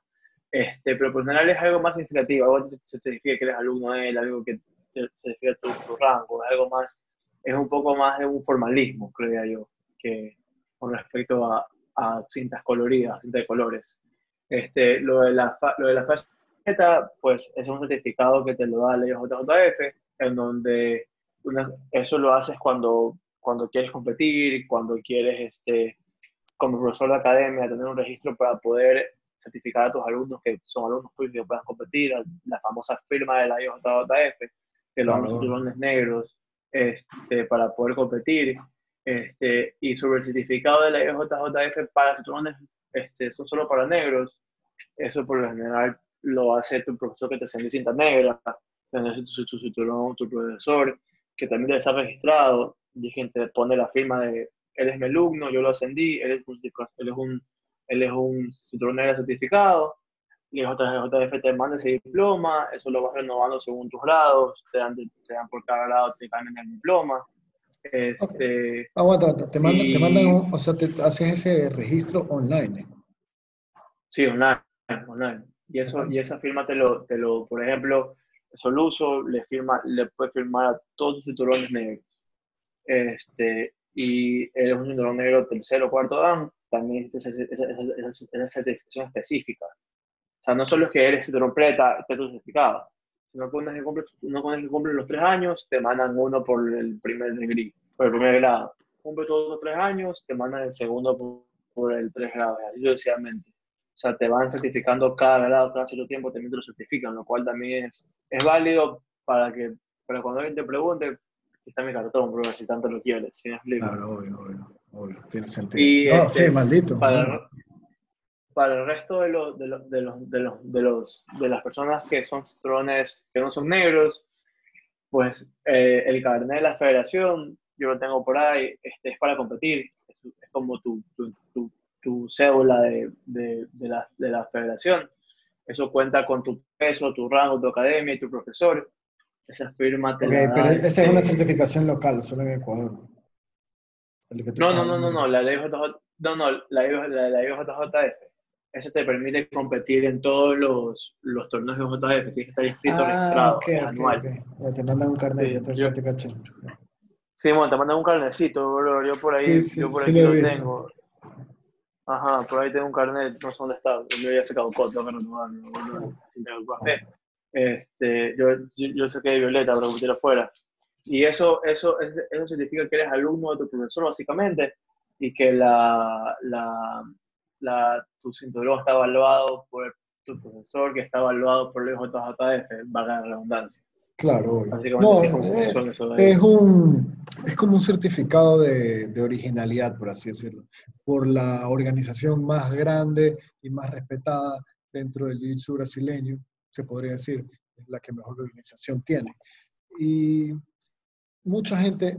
Este, 0.50 0.96
pero 0.96 1.12
general 1.14 1.48
es 1.48 1.58
algo 1.60 1.80
más 1.80 1.96
significativo, 1.96 2.44
algo 2.44 2.68
que 2.68 2.76
se 2.84 2.98
certifica 2.98 3.38
que 3.38 3.44
eres 3.46 3.56
alumno 3.56 3.92
de 3.92 4.10
él, 4.10 4.18
algo 4.18 4.44
que 4.44 4.58
se 4.92 5.08
certifica 5.22 5.54
tu, 5.62 5.70
tu 5.86 5.96
rango, 5.96 6.42
algo 6.42 6.68
más, 6.68 7.00
es 7.42 7.54
un 7.54 7.68
poco 7.68 7.96
más 7.96 8.18
de 8.18 8.26
un 8.26 8.44
formalismo, 8.44 9.10
creo 9.12 9.44
yo, 9.46 9.68
que, 9.98 10.36
con 10.78 10.92
respecto 10.92 11.50
a, 11.50 11.66
a 11.96 12.22
cintas 12.28 12.62
coloridas, 12.62 13.20
cintas 13.22 13.42
de 13.42 13.46
colores. 13.46 13.98
Este, 14.48 15.00
lo 15.00 15.20
de 15.20 15.32
la, 15.32 15.56
lo 15.78 15.86
de 15.86 15.94
la 15.94 16.04
pues 17.20 17.50
es 17.56 17.68
un 17.68 17.80
certificado 17.80 18.44
que 18.44 18.54
te 18.54 18.66
lo 18.66 18.86
da 18.86 18.96
la 18.96 19.06
JJF, 19.06 19.94
en 20.18 20.34
donde 20.34 21.08
eso 21.90 22.18
lo 22.18 22.34
haces 22.34 22.58
cuando, 22.58 23.18
cuando 23.40 23.68
quieres 23.68 23.90
competir, 23.90 24.66
cuando 24.66 24.96
quieres, 25.02 25.52
este, 25.52 25.96
como 26.56 26.80
profesor 26.80 27.10
de 27.10 27.16
academia, 27.16 27.68
tener 27.68 27.84
un 27.84 27.96
registro 27.96 28.36
para 28.36 28.56
poder 28.58 29.14
certificar 29.36 29.88
a 29.88 29.92
tus 29.92 30.02
alumnos 30.06 30.40
que 30.44 30.60
son 30.64 30.84
alumnos 30.84 31.12
tuyos 31.16 31.32
que 31.32 31.44
puedan 31.44 31.64
competir, 31.64 32.12
la 32.46 32.60
famosa 32.60 32.98
firma 33.08 33.40
de 33.40 33.48
la 33.48 33.62
IJJF, 33.62 34.50
que 34.94 35.04
lo 35.04 35.12
dan 35.12 35.22
los 35.22 35.32
cinturones 35.32 35.76
negros 35.76 36.36
este, 36.70 37.44
para 37.44 37.70
poder 37.74 37.94
competir. 37.94 38.56
Este, 39.04 39.74
y 39.80 39.96
sobre 39.96 40.18
el 40.18 40.24
certificado 40.24 40.84
de 40.84 40.92
la 40.92 41.04
IJJF 41.04 41.92
para 41.92 42.14
cinturones 42.16 42.56
este, 42.92 43.32
son 43.32 43.46
solo 43.46 43.68
para 43.68 43.86
negros. 43.86 44.38
Eso 44.96 45.26
por 45.26 45.38
lo 45.38 45.48
general 45.48 45.98
lo 46.22 46.56
hace 46.56 46.82
tu 46.82 46.96
profesor 46.96 47.28
que 47.28 47.38
te 47.38 47.44
enseñó 47.44 47.70
cinta 47.70 47.92
negra, 47.92 48.40
su, 49.26 49.44
su, 49.46 49.58
cinturón, 49.58 50.14
tu 50.16 50.28
profesor, 50.28 50.98
que 51.36 51.46
también 51.46 51.68
debe 51.68 51.78
estar 51.80 51.94
registrado, 51.94 52.76
y 52.94 53.12
quien 53.12 53.30
te 53.32 53.48
pone 53.48 53.76
la 53.76 53.88
firma 53.88 54.20
de 54.20 54.50
él 54.74 54.88
es 54.88 54.98
mi 54.98 55.06
alumno, 55.06 55.50
yo 55.50 55.60
lo 55.62 55.70
ascendí, 55.70 56.20
él 56.20 56.32
es, 56.32 56.44
él 56.98 57.08
es 57.08 57.14
un, 57.16 57.42
él 57.88 58.02
es 58.02 58.12
un 58.12 58.52
cinturón 58.52 58.96
negro 58.96 59.16
certificado, 59.16 59.94
y 60.50 60.60
el 60.60 60.66
JF 60.66 61.40
te 61.42 61.52
manda 61.54 61.76
ese 61.76 61.92
diploma, 61.92 62.68
eso 62.72 62.90
lo 62.90 63.02
vas 63.02 63.14
renovando 63.14 63.58
según 63.58 63.88
tus 63.88 64.00
grados, 64.02 64.62
te 64.70 64.78
dan, 64.78 64.94
te 64.94 65.34
dan 65.34 65.48
por 65.48 65.64
cada 65.64 65.86
grado, 65.86 66.14
te 66.18 66.28
cambian 66.28 66.58
el 66.58 66.72
diploma. 66.72 67.24
Este, 67.84 68.88
Aguanta, 68.94 69.50
te, 69.50 69.58
mandan, 69.58 69.90
te 69.90 69.98
mandan, 69.98 70.50
o 70.52 70.58
sea, 70.58 70.74
te 70.74 70.84
haces 71.02 71.46
ese 71.46 71.70
registro 71.70 72.20
online. 72.28 72.86
Sí, 74.08 74.26
online, 74.26 74.60
online. 75.08 75.51
Y, 75.72 75.80
eso, 75.80 76.06
y 76.10 76.18
esa 76.18 76.38
firma 76.38 76.66
te 76.66 76.74
lo, 76.74 77.04
te 77.04 77.16
lo, 77.16 77.46
por 77.46 77.64
ejemplo, 77.64 78.16
Soluso 78.54 79.22
le, 79.22 79.44
firma, 79.44 79.80
le 79.84 80.06
puede 80.06 80.30
firmar 80.30 80.74
a 80.74 80.80
todos 80.94 81.16
sus 81.16 81.24
cinturones 81.24 81.70
negros. 81.70 82.04
Este, 82.84 83.74
y 83.94 84.44
es 84.54 84.72
un 84.74 84.86
cinturón 84.86 85.16
negro 85.16 85.46
tercero 85.46 85.86
o 85.86 85.90
cuarto 85.90 86.20
dan, 86.20 86.50
también 86.70 87.10
esa, 87.14 87.30
esa, 87.30 87.64
esa, 87.70 88.26
esa, 88.32 88.48
certificación 88.48 89.06
específica. 89.06 89.66
O 89.66 90.42
sea, 90.42 90.54
no 90.54 90.66
solo 90.66 90.86
es 90.86 90.90
que 90.90 91.08
eres 91.08 91.24
cinturón 91.26 91.54
preta, 91.54 92.00
esté 92.00 92.16
tu 92.16 92.28
certificado, 92.28 92.88
sino 93.30 93.50
que 93.50 93.56
una 93.56 93.72
vez 93.72 93.80
que 93.80 93.84
cumples, 93.84 94.06
que 94.20 94.68
cumples 94.68 94.94
los 94.94 95.06
tres 95.06 95.22
años, 95.22 95.66
te 95.70 95.80
mandan 95.80 96.18
uno 96.18 96.44
por 96.44 96.68
el 96.74 97.00
primer 97.00 97.32
degree, 97.34 97.74
por 97.96 98.06
el 98.06 98.12
primer 98.12 98.40
grado. 98.40 98.74
Cumple 99.02 99.26
todos 99.26 99.50
los 99.50 99.60
tres 99.60 99.76
años, 99.76 100.22
te 100.26 100.34
mandan 100.34 100.64
el 100.64 100.72
segundo 100.72 101.16
por, 101.16 101.44
por 101.72 101.92
el 101.94 102.12
tres 102.12 102.32
grado, 102.34 102.58
así 102.68 102.82
sucesivamente. 102.82 103.51
O 103.94 103.98
sea, 104.02 104.16
te 104.16 104.28
van 104.28 104.50
certificando 104.50 105.14
cada 105.14 105.46
grado, 105.46 105.72
cada 105.72 105.86
cierto 105.86 106.06
tiempo 106.06 106.32
también 106.32 106.50
te 106.50 106.56
lo 106.56 106.62
certifican, 106.62 107.14
lo 107.14 107.24
cual 107.24 107.44
también 107.44 107.86
es, 107.86 108.04
es 108.30 108.44
válido 108.44 109.02
para 109.24 109.52
que 109.52 109.74
para 110.06 110.22
cuando 110.22 110.40
alguien 110.40 110.56
te 110.56 110.64
pregunte, 110.64 111.18
está 111.64 111.82
mi 111.82 111.92
cartón, 111.92 112.32
bro, 112.32 112.44
si 112.52 112.66
tanto 112.66 112.88
lo 112.88 113.00
quieres, 113.00 113.30
si 113.34 113.50
Claro, 113.50 114.10
obvio, 114.10 114.38
obvio, 114.38 114.76
obvio, 114.92 115.16
tiene 115.30 115.48
sentido. 115.48 115.82
Y, 115.82 116.08
no, 116.08 116.24
este, 116.24 116.46
sí, 116.46 116.50
maldito. 116.50 116.98
Para, 116.98 117.48
para 118.52 118.80
el 118.80 118.86
resto 118.86 119.20
de 119.20 119.28
los, 119.28 119.58
de 119.58 119.66
los, 119.68 119.90
de 119.90 120.02
los, 120.02 120.30
de 120.30 120.40
los, 120.40 120.72
de 120.72 120.82
los, 120.82 121.24
de 121.40 121.48
las 121.48 121.62
personas 121.62 122.02
que 122.08 122.22
son 122.22 122.44
drones 122.62 123.22
que 123.32 123.40
no 123.40 123.52
son 123.52 123.68
negros, 123.68 124.24
pues 125.10 125.52
eh, 125.64 126.04
el 126.06 126.22
carnet 126.22 126.56
de 126.56 126.62
la 126.62 126.76
federación, 126.76 127.58
yo 127.76 127.88
lo 127.88 127.98
tengo 127.98 128.24
por 128.24 128.38
ahí, 128.38 128.74
este, 128.82 129.10
es 129.10 129.18
para 129.18 129.36
competir, 129.36 129.90
es, 130.08 130.16
como 130.50 130.80
tu, 130.80 131.02
tu, 131.16 131.32
tu, 132.02 132.28
cédula 132.28 132.80
de, 132.82 133.10
de, 133.24 133.66
de, 133.72 133.88
la, 133.88 134.08
de 134.18 134.28
la 134.28 134.44
federación. 134.46 135.08
Eso 135.64 135.90
cuenta 135.90 136.26
con 136.26 136.42
tu 136.42 136.62
peso, 136.76 137.14
tu 137.14 137.28
rango, 137.28 137.60
tu 137.60 137.68
academia 137.68 138.14
y 138.14 138.18
tu 138.18 138.28
profesor. 138.28 138.90
Esa 139.46 139.72
firma 139.72 140.18
te 140.18 140.26
okay, 140.26 140.46
pero 140.54 140.68
esa 140.70 141.02
es 141.02 141.08
una 141.08 141.20
certificación 141.20 141.86
local, 141.86 142.22
solo 142.22 142.42
en 142.42 142.60
Ecuador. 142.60 142.98
No, 144.56 144.72
no, 144.72 144.84
no, 144.84 144.98
no, 144.98 145.10
no, 145.10 145.26
la 145.26 145.42
IJJ, 145.42 145.70
no, 146.18 146.36
no, 146.36 146.50
la, 146.70 146.82
la, 147.08 147.28
la. 147.28 147.42
Eso 148.72 148.90
te 148.90 149.04
permite 149.04 149.48
competir 149.50 150.06
en 150.06 150.22
todos 150.22 150.56
los, 150.56 151.14
los 151.20 151.48
torneos 151.50 151.78
de 151.78 151.84
JF, 151.84 151.98
tienes 151.98 152.34
que 152.34 152.40
estar 152.40 152.64
inscrito, 152.64 152.96
ah, 153.00 153.06
registrado, 153.06 153.56
okay, 153.56 153.76
anual. 153.76 154.18
Okay. 154.18 154.72
Te 154.72 154.84
mandan 154.84 155.08
un 155.10 155.16
carnet, 155.16 155.46
sí, 155.46 155.52
ya 155.52 155.62
te, 155.62 155.76
yo, 155.76 155.92
te 155.92 156.02
caché. 156.02 156.28
Sí, 157.34 157.52
bueno, 157.52 157.68
te 157.68 157.76
mandan 157.76 157.98
un 157.98 158.02
carnecito, 158.02 158.74
bro. 158.74 159.06
yo 159.06 159.20
por 159.20 159.34
ahí, 159.34 159.62
sí, 159.62 159.68
sí, 159.68 159.80
yo 159.80 159.90
por 159.90 160.02
aquí 160.02 160.12
lo, 160.12 160.32
lo 160.32 160.42
tengo. 160.42 160.88
Ajá, 162.12 162.46
por 162.46 162.60
ahí 162.60 162.70
tengo 162.70 162.86
un 162.86 162.92
carnet, 162.92 163.42
no 163.42 163.50
sé 163.50 163.56
dónde 163.58 163.76
está, 163.76 164.02
yo 164.20 164.30
ya 164.30 164.44
se 164.44 164.54
caducó, 164.54 164.90
tengo 164.90 165.06
que 165.06 165.12
renovarlo, 165.12 166.12
el 166.36 166.66
café. 166.66 167.06
Este, 167.50 168.36
yo, 168.36 168.48
yo, 168.76 169.08
sé 169.08 169.20
que 169.22 169.30
hay 169.30 169.38
Violeta, 169.40 169.72
pero 169.74 169.94
que 169.98 170.10
afuera. 170.10 170.52
Y 171.04 171.24
eso, 171.24 171.64
eso, 171.64 171.98
eso 172.00 172.46
significa 172.46 172.86
que 172.86 172.96
eres 172.96 173.12
alumno 173.12 173.52
de 173.52 173.64
tu 173.64 173.70
profesor, 173.70 174.04
básicamente, 174.04 174.74
y 175.18 175.32
que 175.32 175.52
la, 175.52 176.36
la, 176.42 177.02
la, 177.60 178.06
tu 178.20 178.30
cinturón 178.34 178.80
está 178.80 178.92
evaluado 178.92 179.66
por 179.70 179.96
tu 180.22 180.38
profesor, 180.38 180.92
que 180.92 181.00
está 181.00 181.18
evaluado 181.18 181.72
por 181.72 181.88
el 181.88 181.96
JJF, 181.96 182.68
valga 182.88 183.20
la 183.20 183.26
redundancia. 183.26 183.82
Claro, 184.22 184.64
no, 185.00 185.24
es, 185.24 185.74
es, 186.16 186.38
un, 186.38 187.24
es 187.44 187.56
como 187.56 187.74
un 187.74 187.82
certificado 187.82 188.60
de, 188.60 189.08
de, 189.08 189.20
originalidad, 189.20 189.98
por 189.98 190.10
así 190.10 190.28
decirlo, 190.28 190.64
por 191.04 191.26
la 191.26 191.68
organización 191.68 192.44
más 192.44 192.72
grande 192.72 193.36
y 193.62 193.68
más 193.68 193.90
respetada 193.90 194.60
dentro 194.92 195.26
del 195.26 195.40
jiu 195.40 195.74
brasileño, 195.74 196.38
se 196.70 196.84
podría 196.84 197.14
decir, 197.14 197.44
es 197.76 197.88
la 197.88 197.98
que 197.98 198.12
mejor 198.12 198.40
organización 198.40 199.02
tiene. 199.02 199.34
Y 199.98 200.52
mucha 201.42 201.76
gente, 201.78 202.16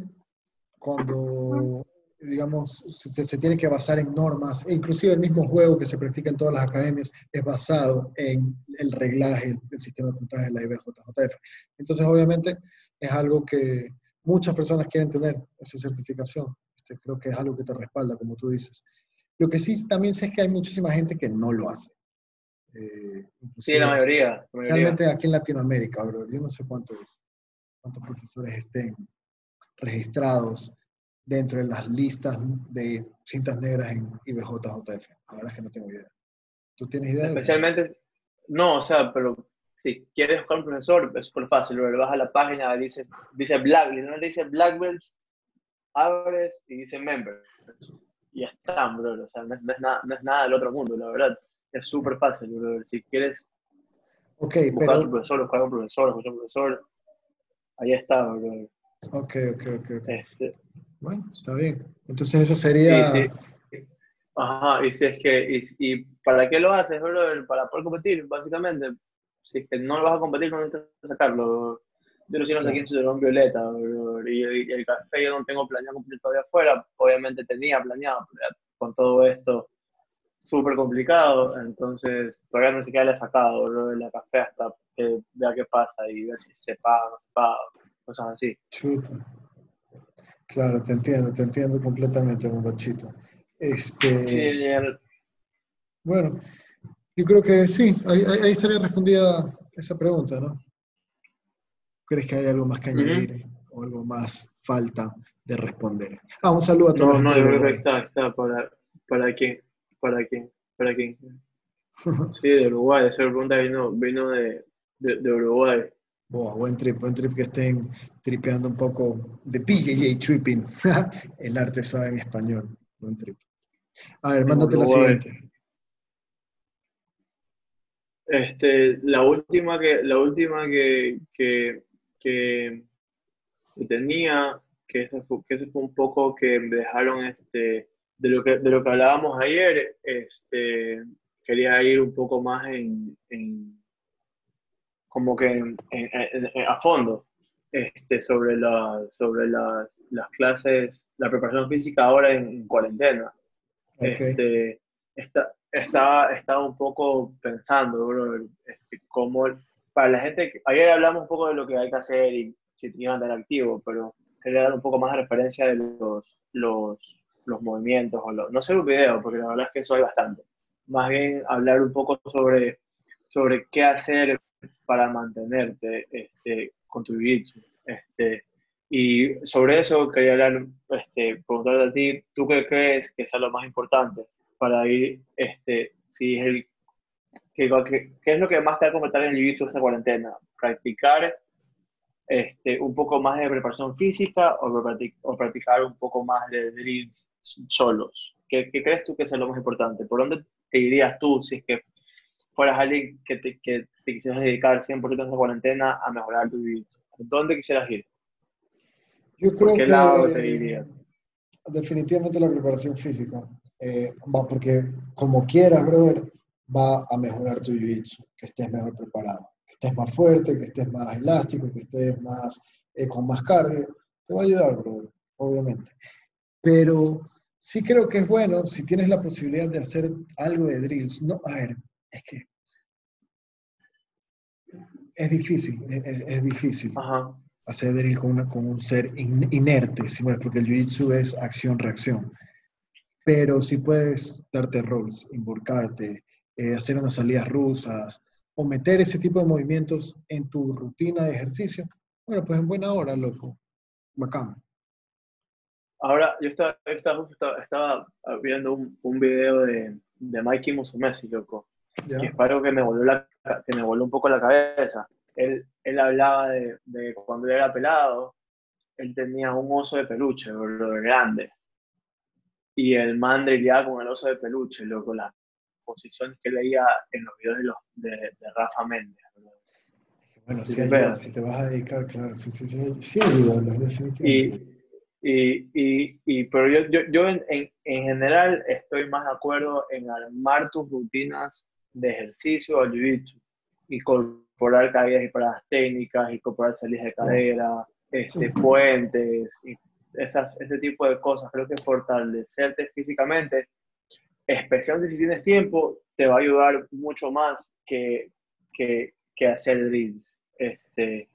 cuando, 0.79 1.88
digamos, 2.23 2.83
se, 2.89 3.37
tiene 3.37 3.57
que 3.57 3.67
basar 3.67 3.99
en 3.99 4.13
normas, 4.13 4.65
e 4.65 4.73
inclusive 4.73 5.13
el 5.13 5.19
mismo 5.19 5.47
juego 5.47 5.77
que 5.77 5.85
se 5.85 5.97
practica 5.97 6.29
en 6.29 6.37
todas 6.37 6.53
las 6.53 6.63
academias 6.63 7.11
es 7.31 7.43
basado 7.43 8.11
en 8.15 8.55
el 8.77 8.91
reglaje, 8.91 9.59
el, 9.71 9.79
sistema 9.79 10.09
de 10.09 10.17
puntaje 10.17 10.45
de 10.45 10.51
la 10.51 10.63
IBJJF. 10.63 11.35
Entonces, 11.77 12.05
obviamente, 12.05 12.57
es 12.99 13.11
algo 13.11 13.45
que 13.45 13.93
muchas 14.23 14.55
personas 14.55 14.87
quieren 14.87 15.09
tener 15.09 15.35
esa 15.59 15.77
certificación. 15.77 16.55
Este, 16.75 16.97
creo 16.99 17.19
que 17.19 17.29
es 17.29 17.37
algo 17.37 17.57
que 17.57 17.63
te 17.63 17.73
respalda, 17.73 18.15
como 18.15 18.35
tú 18.35 18.49
dices. 18.49 18.83
Lo 19.39 19.49
que 19.49 19.59
sí 19.59 19.87
también 19.87 20.13
sé 20.13 20.27
es 20.27 20.31
que 20.33 20.41
hay 20.41 20.49
muchísima 20.49 20.91
gente 20.91 21.17
que 21.17 21.29
no 21.29 21.51
lo 21.51 21.69
hace. 21.69 21.91
Eh, 22.75 23.27
sí, 23.57 23.77
la 23.77 23.87
mayoría, 23.87 24.47
Especialmente 24.51 25.05
aquí 25.05 25.27
en 25.27 25.33
Latinoamérica, 25.33 26.03
bro. 26.03 26.27
Yo 26.29 26.39
no 26.39 26.49
sé 26.49 26.63
cuántos, 26.65 26.97
cuántos 27.81 28.01
profesores 28.01 28.57
estén 28.57 28.95
registrados 29.77 30.71
dentro 31.25 31.59
de 31.59 31.65
las 31.65 31.87
listas 31.87 32.37
de 32.73 33.05
cintas 33.25 33.59
negras 33.61 33.91
en 33.91 34.11
IBJJF. 34.25 35.09
La 35.29 35.35
verdad 35.35 35.51
es 35.51 35.55
que 35.55 35.61
no 35.61 35.71
tengo 35.71 35.89
idea. 35.89 36.07
¿Tú 36.75 36.87
tienes 36.87 37.13
idea? 37.13 37.27
Especialmente, 37.27 37.97
no, 38.47 38.77
o 38.77 38.81
sea, 38.81 39.13
pero 39.13 39.47
si 39.75 40.05
quieres 40.13 40.39
buscar 40.41 40.57
un 40.59 40.65
profesor, 40.65 41.11
es 41.15 41.27
súper 41.27 41.47
fácil. 41.47 41.77
Lo 41.77 41.97
vas 41.97 42.11
a 42.11 42.17
la 42.17 42.31
página, 42.31 42.75
dice, 42.75 43.07
dice 43.33 43.57
Black, 43.57 43.93
no 43.93 44.17
dice 44.19 44.43
Black 44.45 44.79
abres 45.93 46.61
y 46.67 46.77
dice 46.77 46.99
Members. 46.99 47.71
Y 48.31 48.41
ya 48.41 48.47
está, 48.47 48.87
bro. 48.95 49.23
O 49.23 49.27
sea, 49.27 49.43
no 49.43 49.55
es, 49.55 49.61
nada, 49.61 50.01
no 50.03 50.15
es 50.15 50.23
nada 50.23 50.43
del 50.43 50.53
otro 50.55 50.71
mundo, 50.71 50.97
la 50.97 51.07
verdad. 51.09 51.37
Es 51.71 51.87
súper 51.87 52.17
fácil, 52.17 52.49
bro. 52.49 52.83
Si 52.83 53.01
quieres 53.03 53.47
okay, 54.37 54.71
buscar 54.71 54.87
pero... 54.87 54.99
a 54.99 55.03
tu 55.03 55.11
profesor, 55.11 55.41
buscar 55.41 55.61
a 55.61 55.63
un 55.63 55.69
profesor, 55.69 56.13
buscar 56.13 56.29
a 56.29 56.31
un 56.31 56.37
profesor, 56.37 56.85
ahí 57.77 57.93
está, 57.93 58.23
bro. 58.25 58.69
Ok, 59.11 59.35
ok, 59.53 59.61
ok. 59.79 59.91
okay. 60.01 60.15
Este, 60.19 60.55
bueno, 61.03 61.24
está 61.31 61.53
bien. 61.53 61.86
Entonces 62.07 62.41
eso 62.41 62.55
sería... 62.55 63.07
Sí, 63.07 63.27
sí. 63.69 63.77
Ajá, 64.36 64.86
y 64.86 64.93
si 64.93 65.05
es 65.05 65.19
que, 65.22 65.57
y, 65.57 65.62
y, 65.77 66.03
¿para 66.24 66.50
qué 66.50 66.60
lo 66.60 66.72
haces, 66.72 67.00
bro? 67.01 67.45
Para 67.45 67.67
poder 67.67 67.83
competir, 67.83 68.25
básicamente. 68.25 68.93
Si 69.43 69.60
es 69.60 69.69
que 69.69 69.77
no 69.77 69.98
lo 69.98 70.05
vas 70.05 70.15
a 70.15 70.19
competir, 70.19 70.50
no 70.50 70.57
necesitas 70.57 70.88
sacarlo. 71.03 71.81
Yo 72.29 72.39
lo 72.39 72.45
siento 72.45 72.67
aquí 72.67 72.79
en 72.79 72.88
Ciudadón 72.88 73.19
Violeta, 73.19 73.62
bro. 73.62 74.27
Y, 74.27 74.43
y, 74.43 74.72
el 74.72 74.86
café 74.86 75.24
yo 75.24 75.38
no 75.38 75.45
tengo 75.45 75.67
planeado 75.67 75.95
cumplir 75.95 76.19
todavía 76.22 76.41
afuera. 76.41 76.88
Obviamente 76.95 77.45
tenía 77.45 77.81
planeado, 77.81 78.27
pero 78.31 78.55
con 78.77 78.95
todo 78.95 79.25
esto 79.27 79.69
súper 80.43 80.75
complicado, 80.75 81.57
entonces 81.57 82.41
todavía 82.50 82.74
no 82.74 82.83
siquiera 82.83 83.05
le 83.05 83.12
he 83.13 83.17
sacado, 83.17 83.63
bro, 83.63 83.95
la 83.95 84.12
café 84.12 84.39
hasta 84.39 84.74
que 84.95 85.19
vea 85.33 85.53
qué 85.55 85.63
pasa 85.65 86.10
y 86.10 86.25
ver 86.25 86.39
si 86.41 86.53
se 86.53 86.75
paga 86.75 87.07
o 87.07 87.12
no 87.12 87.17
se 87.17 87.27
paga, 87.33 87.57
cosas 88.05 88.27
así. 88.27 88.57
Chuta. 88.69 89.10
Claro, 90.53 90.83
te 90.83 90.93
entiendo, 90.93 91.33
te 91.33 91.41
entiendo 91.41 91.81
completamente, 91.81 92.48
bombachito. 92.48 93.12
Este, 93.57 94.27
sí, 94.27 94.62
Bueno, 96.03 96.38
yo 97.15 97.25
creo 97.25 97.41
que 97.41 97.65
sí, 97.65 97.95
ahí, 98.05 98.22
ahí, 98.43 98.51
estaría 98.51 98.77
respondida 98.77 99.57
esa 99.72 99.98
pregunta, 99.98 100.39
¿no? 100.39 100.60
¿Crees 102.05 102.27
que 102.27 102.36
hay 102.36 102.45
algo 102.45 102.65
más 102.65 102.79
que 102.79 102.91
añadir 102.91 103.45
o 103.72 103.83
algo 103.83 104.05
más 104.05 104.48
falta 104.63 105.15
de 105.43 105.57
responder? 105.57 106.19
Ah, 106.43 106.51
un 106.51 106.62
saludo 106.62 106.89
a 106.89 106.93
todos. 106.93 107.24
No, 107.24 107.31
no, 107.31 107.38
yo 107.38 107.48
creo 107.48 107.62
que 107.63 107.74
está, 107.74 108.00
está 108.00 108.31
para, 108.33 108.69
para 109.07 109.33
quién, 109.33 109.60
para 110.00 110.24
quién, 110.27 110.51
para 110.77 110.93
quién. 110.93 111.17
Sí, 112.33 112.50
de 112.50 112.67
Uruguay, 112.67 113.07
esa 113.07 113.17
pregunta 113.24 113.57
vino, 113.57 113.91
vino 113.91 114.29
de, 114.29 114.65
de, 115.00 115.15
de 115.19 115.31
Uruguay 115.31 115.92
buen 116.33 116.75
trip, 116.75 116.99
buen 116.99 117.13
trip 117.13 117.35
que 117.35 117.43
estén 117.43 117.89
tripeando 118.23 118.67
un 118.67 118.75
poco 118.75 119.39
de 119.43 119.59
PJJ 119.59 120.17
Tripping, 120.19 120.65
el 121.39 121.57
arte 121.57 121.83
suave 121.83 122.09
en 122.09 122.19
español. 122.19 122.69
Buen 122.99 123.17
trip. 123.17 123.37
A 124.23 124.33
ver, 124.33 124.45
mándate 124.45 124.77
la 124.77 124.85
siguiente. 124.85 125.39
Este, 128.25 128.97
la 129.03 129.21
última 129.21 129.79
que, 129.79 130.01
la 130.03 130.17
última 130.17 130.65
que, 130.65 131.19
que, 131.33 131.83
que, 132.19 132.83
tenía, 133.87 134.59
que 134.87 135.03
eso, 135.03 135.23
fue, 135.23 135.39
que 135.47 135.59
fue 135.67 135.83
un 135.83 135.93
poco 135.93 136.33
que 136.33 136.59
me 136.59 136.77
dejaron 136.77 137.25
este, 137.25 137.89
de 138.17 138.29
lo 138.29 138.43
que, 138.43 138.58
de 138.58 138.69
lo 138.69 138.84
que 138.84 138.89
hablábamos 138.89 139.39
ayer, 139.39 139.97
este, 140.01 141.03
quería 141.43 141.84
ir 141.84 142.01
un 142.01 142.15
poco 142.15 142.41
más 142.41 142.65
en 142.69 143.15
como 145.13 145.36
que 145.36 145.76
a 146.67 146.82
fondo 146.82 147.26
este, 147.71 148.19
sobre, 148.19 148.58
la, 148.58 148.99
sobre 149.12 149.47
las, 149.47 149.88
las, 150.10 150.28
clases, 150.32 151.08
la 151.17 151.30
preparación 151.30 151.69
física 151.69 152.06
ahora 152.06 152.32
en, 152.32 152.67
cuarentena. 152.67 153.32
Este, 153.99 154.82
está, 155.15 155.54
estaba, 155.71 156.34
estaba 156.34 156.65
un 156.65 156.76
poco 156.76 157.32
pensando, 157.41 158.08
bro, 158.08 158.43
este, 158.65 159.02
cómo, 159.08 159.45
para 159.93 160.10
la 160.10 160.19
gente, 160.19 160.62
ayer 160.65 160.89
hablamos 160.89 161.23
un 161.23 161.28
poco 161.28 161.47
de 161.49 161.54
lo 161.54 161.67
que 161.67 161.78
hay 161.78 161.91
que 161.91 161.95
hacer 161.95 162.34
y 162.34 162.56
si 162.76 162.88
a 163.06 163.13
estar 163.13 163.32
activo, 163.32 163.84
pero 163.86 164.15
quería 164.41 164.63
dar 164.63 164.73
un 164.73 164.82
poco 164.82 164.97
más 164.97 165.12
de 165.12 165.21
referencia 165.21 165.67
de 165.67 165.76
los, 165.76 166.39
los, 166.54 167.23
los 167.45 167.62
movimientos, 167.62 168.19
o 168.23 168.32
no 168.32 168.62
sé 168.63 168.76
un 168.76 168.86
video, 168.86 169.21
porque 169.21 169.38
la 169.38 169.47
verdad 169.47 169.67
es 169.67 169.71
que 169.73 169.80
eso 169.82 169.93
hay 169.93 170.02
bastante. 170.02 170.41
Más 170.88 171.08
bien 171.08 171.43
hablar 171.47 171.82
un 171.82 171.93
poco 171.93 172.19
sobre, 172.32 172.80
sobre 173.28 173.67
qué 173.71 173.84
hacer 173.84 174.39
para 174.86 175.10
mantenerte 175.10 176.08
este, 176.12 176.73
con 176.88 177.04
tu 177.04 177.19
Este, 177.86 178.43
y 178.89 179.36
sobre 179.45 179.80
eso 179.80 180.10
quería 180.12 180.34
hablar, 180.34 180.65
este, 180.89 181.43
preguntarte 181.47 181.84
a 181.84 181.93
ti, 181.93 182.23
¿tú 182.34 182.47
qué 182.47 182.67
crees 182.67 183.12
que 183.12 183.23
es 183.23 183.34
lo 183.34 183.49
más 183.49 183.65
importante 183.65 184.21
para 184.58 184.88
ir, 184.88 185.19
este, 185.36 185.93
si 186.10 186.38
es 186.38 186.45
el, 186.45 186.67
qué, 187.54 187.69
qué, 188.23 188.34
es 188.34 188.39
lo 188.39 188.47
que 188.47 188.62
más 188.62 188.80
te 188.80 188.86
va 188.86 188.89
a 188.89 188.93
completar 188.93 189.23
en 189.23 189.36
el 189.36 189.56
jiu 189.56 189.67
esta 189.67 189.80
cuarentena? 189.80 190.38
¿Practicar 190.60 191.36
este, 192.28 192.80
un 192.80 192.93
poco 192.93 193.21
más 193.21 193.39
de 193.39 193.49
preparación 193.49 193.97
física 193.97 194.56
o, 194.62 194.67
o 195.21 195.38
practicar 195.38 195.84
un 195.84 195.97
poco 195.97 196.23
más 196.23 196.49
de 196.49 196.71
drills 196.71 197.28
solos? 197.67 198.36
¿Qué, 198.47 198.69
¿Qué, 198.71 198.84
crees 198.84 199.04
tú 199.04 199.15
que 199.15 199.23
es 199.23 199.32
lo 199.32 199.47
más 199.47 199.58
importante? 199.58 200.06
¿Por 200.06 200.19
dónde 200.19 200.45
te 200.69 200.78
irías 200.78 201.17
tú 201.17 201.41
si 201.41 201.58
es 201.58 201.65
que 201.65 201.82
fueras 202.54 202.78
alguien 202.78 203.19
que 203.26 203.38
te, 203.38 203.60
que 203.60 203.88
te 204.05 204.13
quisieras 204.13 204.41
dedicar 204.41 204.81
100% 204.81 205.21
a 205.21 205.27
esa 205.27 205.35
cuarentena 205.35 205.99
a 206.05 206.11
mejorar 206.11 206.49
tu 206.49 206.57
vida? 206.57 206.85
¿Dónde 207.17 207.55
quisieras 207.55 207.89
ir? 207.89 208.05
Yo 209.37 209.49
creo 209.55 209.69
¿Por 209.69 209.77
qué 209.77 209.83
que 209.83 209.89
lado 209.89 210.31
te 210.31 210.47
irías? 210.47 210.87
Definitivamente 211.67 212.39
la 212.39 212.49
preparación 212.49 212.97
física. 212.97 213.47
Eh, 213.79 214.13
va 214.33 214.47
porque 214.47 214.85
como 215.15 215.45
quieras, 215.45 215.85
brother, 215.85 216.31
va 216.73 217.05
a 217.09 217.17
mejorar 217.17 217.59
tu 217.59 217.73
jiu 217.73 218.03
que 218.37 218.45
estés 218.45 218.71
mejor 218.71 218.95
preparado, 218.95 219.49
que 219.65 219.73
estés 219.73 219.97
más 219.97 220.13
fuerte, 220.13 220.57
que 220.57 220.65
estés 220.65 220.91
más 220.91 221.17
elástico, 221.17 221.71
que 221.71 221.79
estés 221.79 222.21
más 222.21 222.59
eh, 222.95 223.07
con 223.07 223.27
más 223.27 223.41
cardio. 223.41 223.87
Te 224.25 224.33
va 224.33 224.41
a 224.41 224.45
ayudar, 224.45 224.77
brother, 224.77 225.09
obviamente. 225.37 225.91
Pero 226.61 227.29
sí 227.59 227.83
creo 227.83 228.07
que 228.07 228.19
es 228.19 228.27
bueno 228.27 228.63
si 228.63 228.85
tienes 228.85 229.09
la 229.09 229.21
posibilidad 229.21 229.67
de 229.67 229.79
hacer 229.79 230.11
algo 230.37 230.65
de 230.65 230.79
drills. 230.81 231.21
No, 231.21 231.41
a 231.45 231.55
ver, 231.55 231.75
es 232.11 232.23
que 232.23 232.43
es 235.15 235.30
difícil, 235.30 235.86
es, 235.89 236.43
difícil 236.43 236.93
hacer 237.65 237.93
drill 237.93 238.17
con, 238.17 238.49
con 238.49 238.67
un 238.67 238.80
ser 238.80 239.12
inerte, 239.15 240.04
porque 240.41 240.60
el 240.60 240.67
jiu-jitsu 240.67 241.13
es 241.13 241.34
acción-reacción. 241.36 242.32
Pero 243.26 243.62
si 243.62 243.78
puedes 243.78 244.43
darte 244.52 244.82
rolls, 244.82 245.28
involucrarte, 245.32 246.23
eh, 246.58 246.76
hacer 246.76 246.97
unas 246.97 247.15
salidas 247.15 247.47
rusas 247.47 248.21
o 248.56 248.65
meter 248.65 249.02
ese 249.02 249.17
tipo 249.17 249.39
de 249.39 249.45
movimientos 249.45 250.15
en 250.28 250.49
tu 250.49 250.73
rutina 250.73 251.26
de 251.26 251.36
ejercicio, 251.36 251.86
bueno, 252.28 252.43
pues 252.45 252.60
en 252.60 252.67
buena 252.67 252.91
hora, 252.91 253.15
loco. 253.15 253.58
Bacán. 254.15 254.56
Ahora, 255.99 256.36
yo 256.41 256.49
estaba, 256.49 256.78
estaba, 257.62 258.08
viendo 258.41 258.73
un, 258.73 258.97
un 259.02 259.19
video 259.19 259.62
de, 259.62 259.97
de 260.19 260.41
Mikey 260.41 260.76
Musumesi, 260.76 261.30
loco 261.30 261.67
que 261.93 262.27
es 262.27 262.39
algo 262.39 262.62
que 262.62 262.71
me 262.71 262.82
volvió, 262.82 263.03
la, 263.06 263.27
que 263.65 263.75
me 263.75 263.84
volvió 263.84 264.03
un 264.03 264.10
poco 264.10 264.29
la 264.29 264.39
cabeza. 264.39 265.08
Él, 265.36 265.65
él 265.84 265.99
hablaba 265.99 266.49
de, 266.49 266.77
de, 266.86 267.13
cuando 267.13 267.47
él 267.47 267.53
era 267.53 267.73
pelado, 267.73 268.36
él 268.97 269.13
tenía 269.15 269.53
un 269.53 269.67
oso 269.71 269.97
de 269.97 270.06
peluche, 270.06 270.51
lo 270.51 270.89
grande. 271.01 271.51
Y 272.75 272.95
el 272.95 273.17
man 273.17 273.45
drillaba 273.45 273.89
con 273.89 274.01
el 274.01 274.08
oso 274.08 274.29
de 274.29 274.38
peluche, 274.38 274.84
con 275.06 275.17
las 275.17 275.34
posiciones 275.84 276.38
que 276.43 276.49
leía 276.49 276.86
en 277.12 277.25
los 277.25 277.34
videos 277.38 277.58
de, 277.58 277.63
los, 277.63 277.75
de, 277.95 278.10
de 278.10 278.51
Rafa 278.56 278.86
Méndez. 278.86 279.23
Bueno, 280.45 280.65
si 280.65 280.75
te 280.75 281.39
vas 281.39 281.60
a 281.60 281.69
dedicar, 281.69 282.06
claro, 282.06 282.36
sí, 282.36 282.51
sí, 282.51 282.67
sí, 282.67 282.95
sí 282.99 283.19
ayuda, 283.21 283.62
definitivamente. 283.62 284.27
Y, 284.27 284.73
y, 285.21 285.69
y, 285.73 286.19
y, 286.25 286.43
pero 286.45 286.67
yo, 286.67 286.89
yo, 286.89 286.99
yo 287.12 287.29
en, 287.29 287.41
en, 287.47 287.71
en, 287.86 288.03
general 288.03 288.62
estoy 288.67 289.10
más 289.10 289.23
de 289.23 289.32
acuerdo 289.32 289.86
en 289.89 290.10
armar 290.10 290.69
tus 290.69 290.89
rutinas 290.89 291.65
de 291.93 292.10
ejercicio 292.10 292.82
al 292.82 292.91
jiu-jitsu, 292.91 293.39
incorporar 293.89 294.91
caídas 294.91 295.23
y 295.23 295.29
paradas 295.29 295.63
técnicas, 295.69 296.34
incorporar 296.34 296.75
salidas 296.75 297.06
de 297.06 297.13
cadera, 297.13 297.88
este, 298.12 298.49
puentes, 298.49 299.51
y 299.63 299.75
esas, 300.13 300.60
ese 300.62 300.77
tipo 300.79 301.08
de 301.08 301.19
cosas. 301.19 301.51
Creo 301.51 301.67
que 301.67 301.77
fortalecerte 301.77 302.89
físicamente, 302.93 303.69
especialmente 304.47 305.12
si 305.12 305.17
tienes 305.17 305.43
tiempo, 305.43 305.99
te 306.15 306.27
va 306.27 306.36
a 306.36 306.39
ayudar 306.39 306.88
mucho 306.91 307.32
más 307.32 307.73
que, 307.86 308.32
que, 308.73 309.13
que 309.36 309.47
hacer 309.47 309.86
drills. 309.86 310.38
Este, 310.58 311.29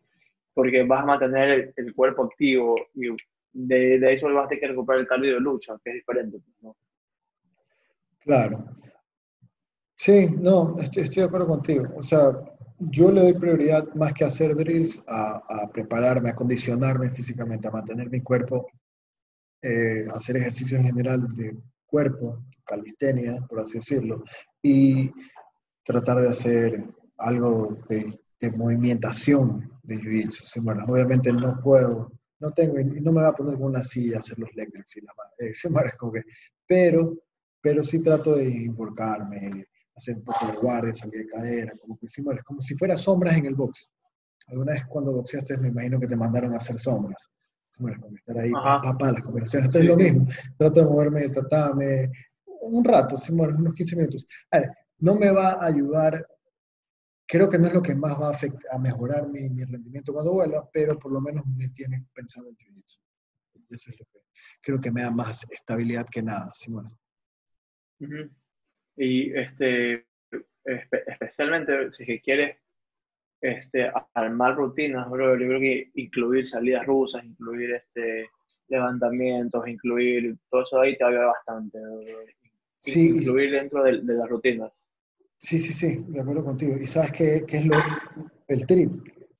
porque 0.55 0.83
vas 0.83 1.03
a 1.03 1.07
mantener 1.07 1.73
el, 1.77 1.95
cuerpo 1.95 2.25
activo 2.25 2.75
y 2.95 3.09
de, 3.53 3.99
de, 3.99 4.13
eso 4.13 4.33
vas 4.33 4.47
a 4.47 4.49
tener 4.49 4.61
que 4.61 4.69
recuperar 4.69 5.01
el 5.01 5.07
cardio 5.07 5.35
de 5.35 5.41
lucha, 5.41 5.77
que 5.85 5.91
es 5.91 5.97
diferente. 5.97 6.39
Pues, 6.39 6.63
¿no? 6.63 6.77
Claro. 8.21 8.65
Sí, 10.09 10.27
no, 10.41 10.75
estoy, 10.79 11.03
estoy, 11.03 11.21
de 11.21 11.27
acuerdo 11.27 11.49
contigo. 11.49 11.85
O 11.95 12.03
sea, 12.03 12.33
yo 12.79 13.13
le 13.13 13.21
doy 13.21 13.35
prioridad 13.35 13.93
más 13.93 14.15
que 14.15 14.25
hacer 14.25 14.55
drills, 14.55 15.03
a, 15.07 15.37
a 15.47 15.71
prepararme, 15.71 16.31
a 16.31 16.35
condicionarme 16.35 17.11
físicamente, 17.11 17.69
a 17.69 17.73
mantener 17.73 18.09
mi 18.09 18.23
cuerpo, 18.23 18.67
eh, 19.61 20.07
hacer 20.15 20.39
ejercicio 20.39 20.79
en 20.79 20.85
general 20.85 21.29
de 21.37 21.59
cuerpo, 21.85 22.43
calistenia, 22.65 23.45
por 23.51 23.61
así 23.61 23.75
decirlo, 23.75 24.25
y 24.63 25.11
tratar 25.85 26.23
de 26.23 26.31
hacer 26.31 26.85
algo 27.19 27.77
de, 27.91 28.19
de 28.41 28.51
movimentación 28.51 29.71
de 29.83 29.99
jiu-jitsu. 29.99 30.63
Bueno, 30.63 30.87
obviamente 30.89 31.31
no 31.35 31.61
puedo, 31.63 32.11
no 32.41 32.51
tengo, 32.53 32.79
no 32.79 33.13
me 33.13 33.21
voy 33.21 33.29
a 33.29 33.33
poner 33.35 33.57
con 33.57 33.65
una 33.65 33.83
silla 33.83 34.17
a 34.17 34.21
hacer 34.21 34.39
los 34.39 34.57
leg 34.57 34.71
y 34.73 35.01
la 35.03 35.13
madre, 35.15 35.53
que, 36.15 36.23
pero, 36.67 37.15
pero 37.61 37.85
sí 37.85 37.99
trato 37.99 38.37
de 38.37 38.49
involucrarme, 38.49 39.67
hacer 39.99 40.17
un 40.17 40.25
poco 40.25 40.47
de 40.47 40.57
guardia, 40.57 40.95
salir 40.95 41.21
de 41.21 41.27
cadera, 41.27 41.73
como 41.81 41.99
que 41.99 42.07
como 42.45 42.61
si 42.61 42.75
fuera 42.77 42.97
sombras 42.97 43.37
en 43.37 43.47
el 43.47 43.55
box. 43.55 43.89
Alguna 44.47 44.73
vez 44.73 44.83
cuando 44.89 45.13
boxeaste 45.13 45.59
me 45.59 45.69
imagino 45.69 46.01
que 46.01 46.09
te 46.09 46.17
mandaron 46.17 46.55
a 46.55 46.57
hacer 46.57 46.79
sombras. 46.79 47.29
como 47.77 47.89
estar 47.89 48.39
ahí, 48.39 48.51
papá, 48.51 49.13
las 49.13 49.21
combinaciones. 49.21 49.69
Esto 49.69 49.79
es 49.81 49.85
lo 49.85 49.97
mismo. 49.97 50.27
Trato 50.57 50.81
de 50.81 50.87
moverme, 50.87 51.29
tratarme 51.29 52.11
un 52.63 52.85
rato, 52.85 53.17
unos 53.31 53.75
15 53.75 53.97
minutos. 53.97 54.27
A 54.51 54.61
ver, 54.61 54.71
no 54.99 55.15
me 55.15 55.31
va 55.31 55.53
a 55.53 55.67
ayudar, 55.67 56.27
creo 57.27 57.49
que 57.49 57.59
no 57.59 57.67
es 57.67 57.75
lo 57.75 57.83
que 57.83 57.95
más 57.95 58.19
va 58.21 58.29
a, 58.29 58.31
afectar, 58.31 58.63
a 58.73 58.79
mejorar 58.79 59.29
mi, 59.29 59.49
mi, 59.49 59.65
rendimiento 59.65 60.13
cuando 60.13 60.33
vuela, 60.33 60.69
pero 60.73 60.99
por 60.99 61.13
lo 61.13 61.21
menos 61.21 61.45
me 61.47 61.69
tiene 61.71 62.07
pensando 62.15 62.51
en 62.51 62.57
Jiu-Jitsu. 62.57 62.99
Eso 63.71 63.91
es 63.91 63.99
lo 64.01 64.07
que 64.07 64.19
creo 64.63 64.81
que 64.81 64.91
me 64.91 65.03
da 65.03 65.11
más 65.11 65.45
estabilidad 65.51 66.07
que 66.11 66.23
nada, 66.23 66.51
Simón. 66.55 66.87
Y 68.99 69.33
este, 69.33 70.05
especialmente 70.65 71.91
si 71.93 72.19
quieres 72.21 72.57
este, 73.41 73.91
armar 74.15 74.57
rutinas, 74.57 75.09
bro, 75.09 75.39
yo 75.39 75.47
creo 75.47 75.61
que 75.61 75.91
incluir 75.95 76.47
salidas 76.47 76.85
rusas, 76.85 77.25
incluir 77.25 77.75
este, 77.75 78.27
levantamientos, 78.67 79.69
incluir 79.69 80.37
todo 80.51 80.63
eso 80.63 80.81
ahí 80.81 80.97
te 80.99 81.05
ayuda 81.05 81.27
bastante. 81.27 81.79
Sí, 82.81 83.09
incluir 83.09 83.53
dentro 83.53 83.85
de, 83.85 84.01
de, 84.03 84.15
las 84.15 84.29
rutinas. 84.29 84.73
Sí, 85.39 85.59
sí, 85.59 85.73
sí, 85.73 86.05
de 86.09 86.21
acuerdo 86.21 86.45
contigo. 86.45 86.77
Y 86.77 86.87
sabes 86.87 87.13
qué, 87.13 87.45
qué 87.47 87.59
es 87.59 87.67
lo, 87.67 87.77
el 88.49 88.67
trip, 88.67 88.91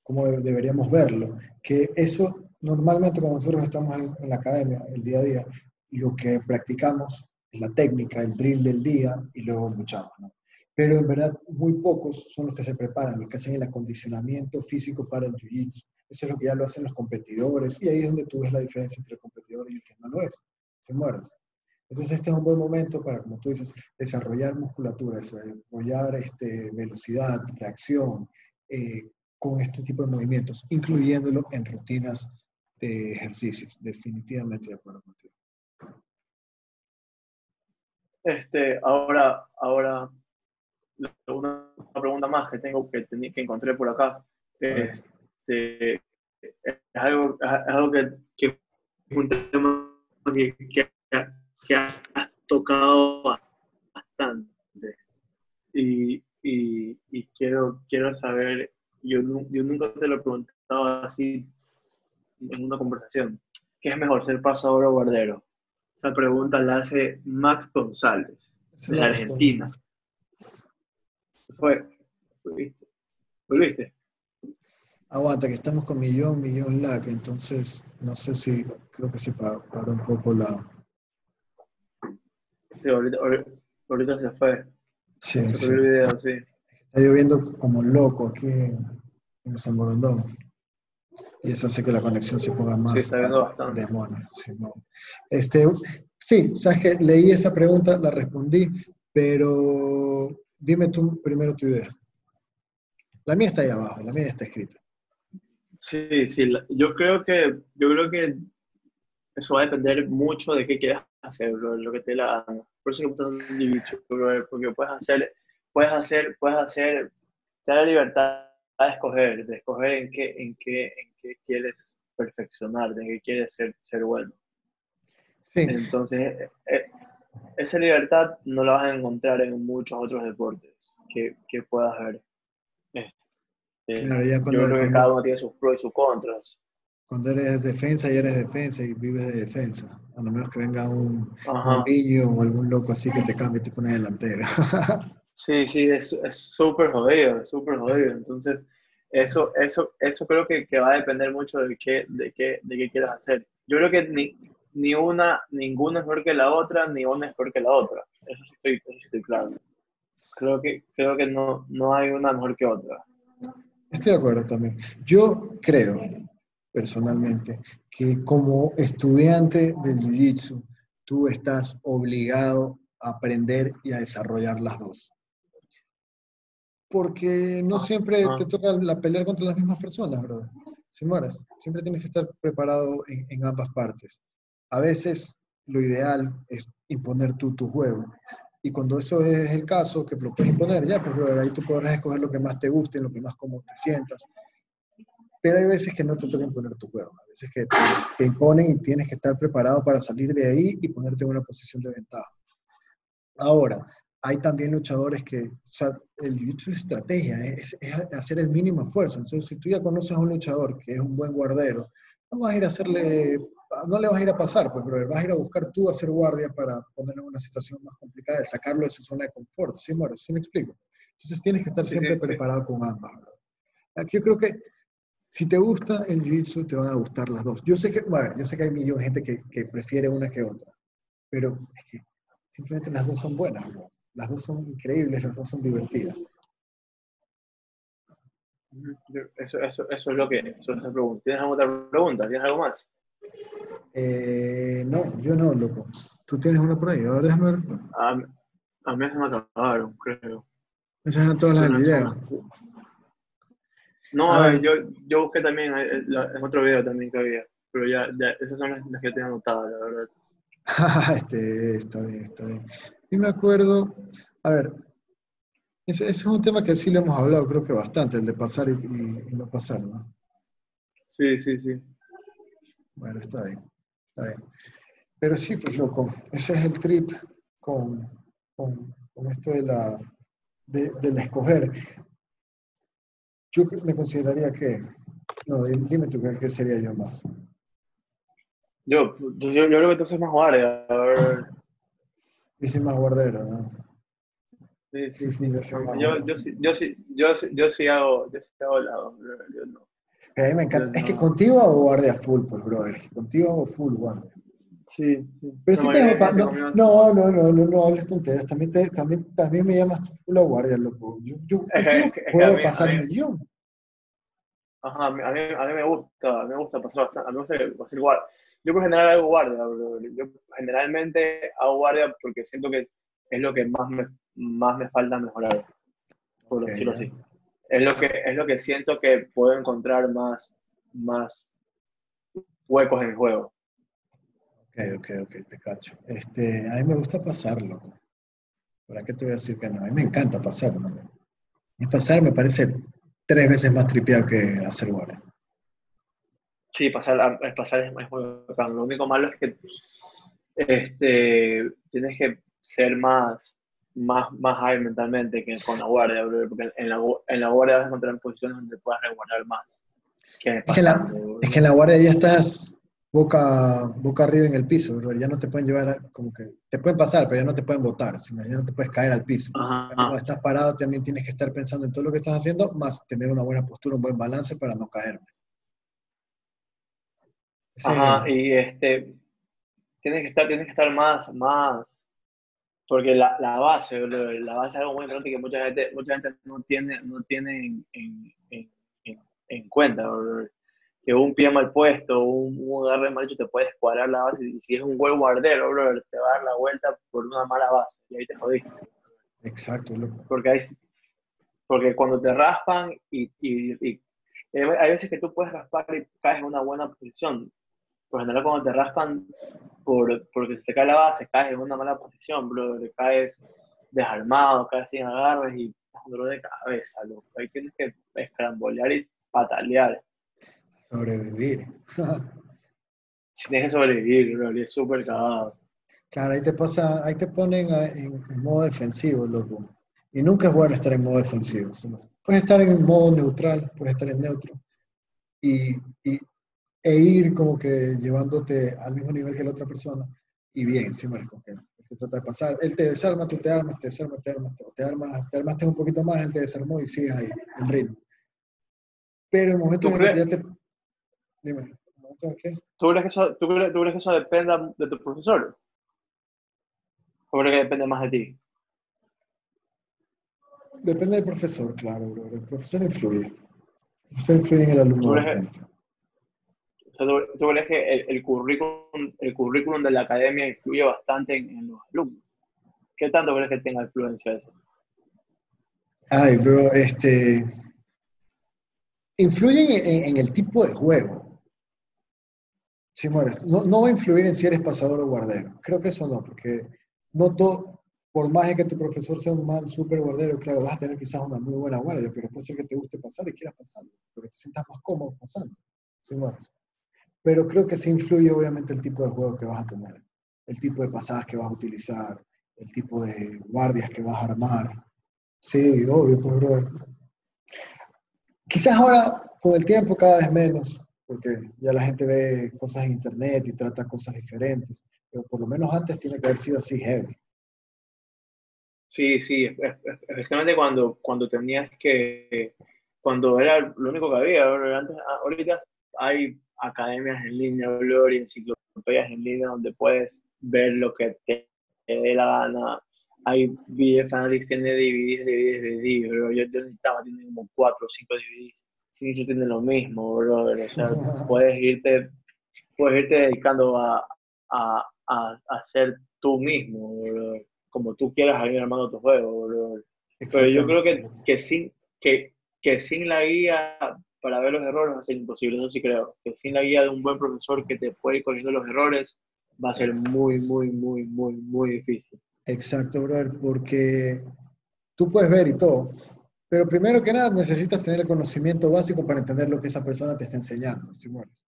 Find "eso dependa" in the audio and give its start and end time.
453.99-454.73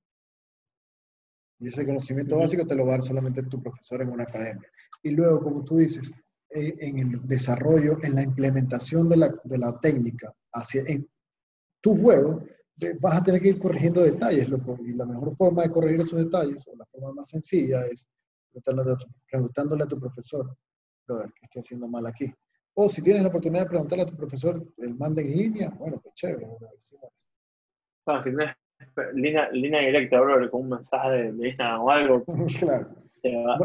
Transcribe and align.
Y 1.59 1.67
ese 1.67 1.85
conocimiento 1.85 2.37
básico 2.37 2.65
te 2.65 2.75
lo 2.75 2.85
va 2.85 2.93
a 2.93 2.97
dar 2.97 3.03
solamente 3.03 3.43
tu 3.43 3.61
profesor 3.61 4.01
en 4.01 4.09
una 4.09 4.23
academia 4.23 4.69
y 5.03 5.11
luego, 5.11 5.41
como 5.41 5.63
tú 5.63 5.77
dices, 5.77 6.11
eh, 6.49 6.75
en 6.79 6.99
el 6.99 7.27
desarrollo, 7.27 7.97
en 8.03 8.15
la 8.15 8.21
implementación 8.21 9.09
de 9.09 9.17
la, 9.17 9.35
de 9.43 9.57
la 9.57 9.79
técnica 9.79 10.33
hacia, 10.53 10.83
en 10.85 11.07
tu 11.81 11.99
juego, 11.99 12.43
vas 12.99 13.21
a 13.21 13.23
tener 13.23 13.41
que 13.41 13.49
ir 13.49 13.59
corrigiendo 13.59 14.01
detalles, 14.01 14.49
loco. 14.49 14.77
Y 14.83 14.93
la 14.93 15.05
mejor 15.05 15.35
forma 15.35 15.63
de 15.63 15.71
corregir 15.71 16.01
esos 16.01 16.23
detalles, 16.23 16.65
o 16.67 16.75
la 16.75 16.85
forma 16.85 17.13
más 17.13 17.29
sencilla, 17.29 17.85
es 17.85 18.07
preguntándole 19.29 19.83
a 19.83 19.87
tu 19.87 19.99
profesor, 19.99 20.55
brother, 21.07 21.31
¿qué 21.33 21.41
estoy 21.43 21.61
haciendo 21.61 21.87
mal 21.87 22.05
aquí? 22.05 22.33
O 22.73 22.89
si 22.89 23.01
tienes 23.01 23.23
la 23.23 23.29
oportunidad 23.29 23.63
de 23.63 23.69
preguntarle 23.69 24.03
a 24.03 24.07
tu 24.07 24.15
profesor 24.15 24.65
el 24.77 24.95
manda 24.95 25.21
en 25.21 25.31
línea, 25.31 25.69
bueno, 25.77 25.99
pues 26.01 26.15
chévere. 26.15 26.47
Bueno, 28.05 28.23
si 28.23 28.29
tienes 28.29 28.55
línea, 29.13 29.49
línea 29.51 29.81
directa, 29.81 30.19
bro, 30.19 30.49
con 30.49 30.61
un 30.61 30.69
mensaje 30.69 31.09
de, 31.09 31.31
de 31.33 31.47
Instagram 31.47 31.81
o 31.81 31.89
algo, 31.91 32.25
claro. 32.59 32.87
te, 33.21 33.35
va, 33.35 33.57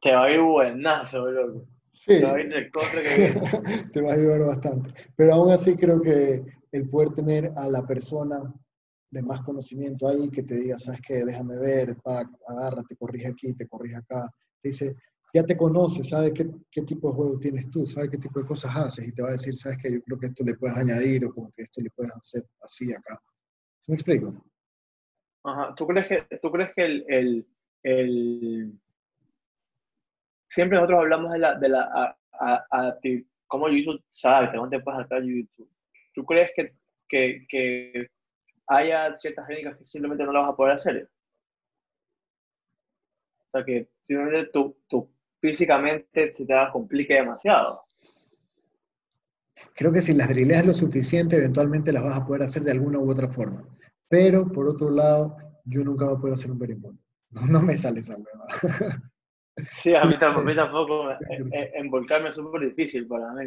te 0.00 0.12
va 0.12 0.24
a 0.24 0.30
ir 0.30 0.40
buenazo, 0.40 1.30
loco. 1.30 1.66
Sí. 1.92 2.18
Te 2.18 2.24
va 2.24 2.34
a 2.34 2.40
ir 2.40 2.70
contra 2.72 3.00
que 3.00 3.88
Te 3.92 4.00
va 4.00 4.10
a 4.10 4.14
ayudar 4.14 4.40
bastante. 4.40 4.90
Pero 5.14 5.34
aún 5.34 5.52
así 5.52 5.76
creo 5.76 6.00
que 6.00 6.42
el 6.72 6.88
poder 6.88 7.10
tener 7.10 7.52
a 7.56 7.68
la 7.68 7.86
persona 7.86 8.52
de 9.10 9.22
más 9.22 9.42
conocimiento 9.42 10.08
ahí 10.08 10.30
que 10.30 10.42
te 10.42 10.56
diga, 10.56 10.78
sabes 10.78 11.00
qué, 11.06 11.24
déjame 11.24 11.58
ver, 11.58 11.96
pa, 12.02 12.28
agarra, 12.48 12.82
te 12.82 12.96
corrige 12.96 13.28
aquí, 13.28 13.54
te 13.54 13.68
corrige 13.68 13.96
acá. 13.96 14.30
Te 14.62 14.70
dice, 14.70 14.96
ya 15.34 15.44
te 15.44 15.56
conoce, 15.56 16.02
sabe 16.02 16.32
qué, 16.32 16.50
qué, 16.70 16.82
tipo 16.82 17.10
de 17.10 17.14
juego 17.14 17.38
tienes 17.38 17.70
tú, 17.70 17.86
sabe 17.86 18.10
qué 18.10 18.18
tipo 18.18 18.40
de 18.40 18.46
cosas 18.46 18.74
haces 18.74 19.06
y 19.06 19.12
te 19.12 19.22
va 19.22 19.28
a 19.28 19.32
decir, 19.32 19.54
sabes 19.56 19.78
qué, 19.82 19.92
yo 19.92 20.02
creo 20.02 20.18
que 20.18 20.26
esto 20.26 20.44
le 20.44 20.54
puedes 20.54 20.76
añadir 20.76 21.24
o 21.26 21.34
como 21.34 21.50
que 21.50 21.62
esto 21.62 21.80
le 21.82 21.90
puedes 21.90 22.14
hacer 22.16 22.46
así 22.62 22.92
acá. 22.92 23.20
¿Se 23.80 23.92
me 23.92 23.96
explico? 23.96 24.44
Ajá. 25.44 25.74
¿Tú 25.74 25.86
crees 25.86 26.08
que, 26.08 26.38
tú 26.38 26.50
crees 26.50 26.74
que 26.74 26.84
el, 26.84 27.04
el, 27.08 27.46
el 27.82 28.80
siempre 30.48 30.76
nosotros 30.76 31.00
hablamos 31.00 31.32
de 31.32 31.38
la, 31.38 31.58
de 31.58 31.68
la 31.68 32.16
a, 32.32 32.98
cómo 33.46 33.68
YouTube 33.68 34.02
sabe, 34.08 34.48
te 34.48 34.80
puedes 34.80 35.00
acá 35.00 35.18
YouTube. 35.20 35.68
¿Tú 36.12 36.24
crees 36.24 36.50
que, 36.54 36.74
que, 37.08 37.46
que, 37.48 38.06
haya 38.68 39.12
ciertas 39.14 39.46
técnicas 39.46 39.76
que 39.78 39.84
simplemente 39.84 40.24
no 40.24 40.32
las 40.32 40.42
vas 40.42 40.52
a 40.52 40.56
poder 40.56 40.74
hacer? 40.74 41.10
O 43.38 43.50
sea, 43.52 43.64
que 43.64 43.88
simplemente 44.04 44.50
tú, 44.52 44.76
tú 44.88 45.10
físicamente 45.40 46.30
se 46.32 46.46
te 46.46 46.54
complique 46.72 47.14
demasiado. 47.14 47.84
Creo 49.74 49.92
que 49.92 50.00
si 50.00 50.14
las 50.14 50.28
drileas 50.28 50.66
lo 50.66 50.74
suficiente, 50.74 51.36
eventualmente 51.36 51.92
las 51.92 52.04
vas 52.04 52.16
a 52.16 52.26
poder 52.26 52.42
hacer 52.42 52.62
de 52.62 52.72
alguna 52.72 52.98
u 52.98 53.10
otra 53.10 53.28
forma. 53.28 53.66
Pero, 54.08 54.46
por 54.46 54.68
otro 54.68 54.90
lado, 54.90 55.36
yo 55.64 55.82
nunca 55.84 56.06
voy 56.06 56.16
a 56.16 56.18
poder 56.18 56.34
hacer 56.34 56.50
un 56.50 56.58
berimbolo. 56.58 56.98
No, 57.30 57.46
no 57.46 57.62
me 57.62 57.76
sale 57.76 58.00
esa 58.00 58.16
hueva. 58.16 58.46
Sí, 59.70 59.94
a 59.94 60.04
mí, 60.04 60.18
tampoco. 60.18 61.10
Envolcarme 61.74 62.30
es 62.30 62.36
súper 62.36 62.68
difícil 62.68 63.06
para 63.06 63.32
mí. 63.32 63.44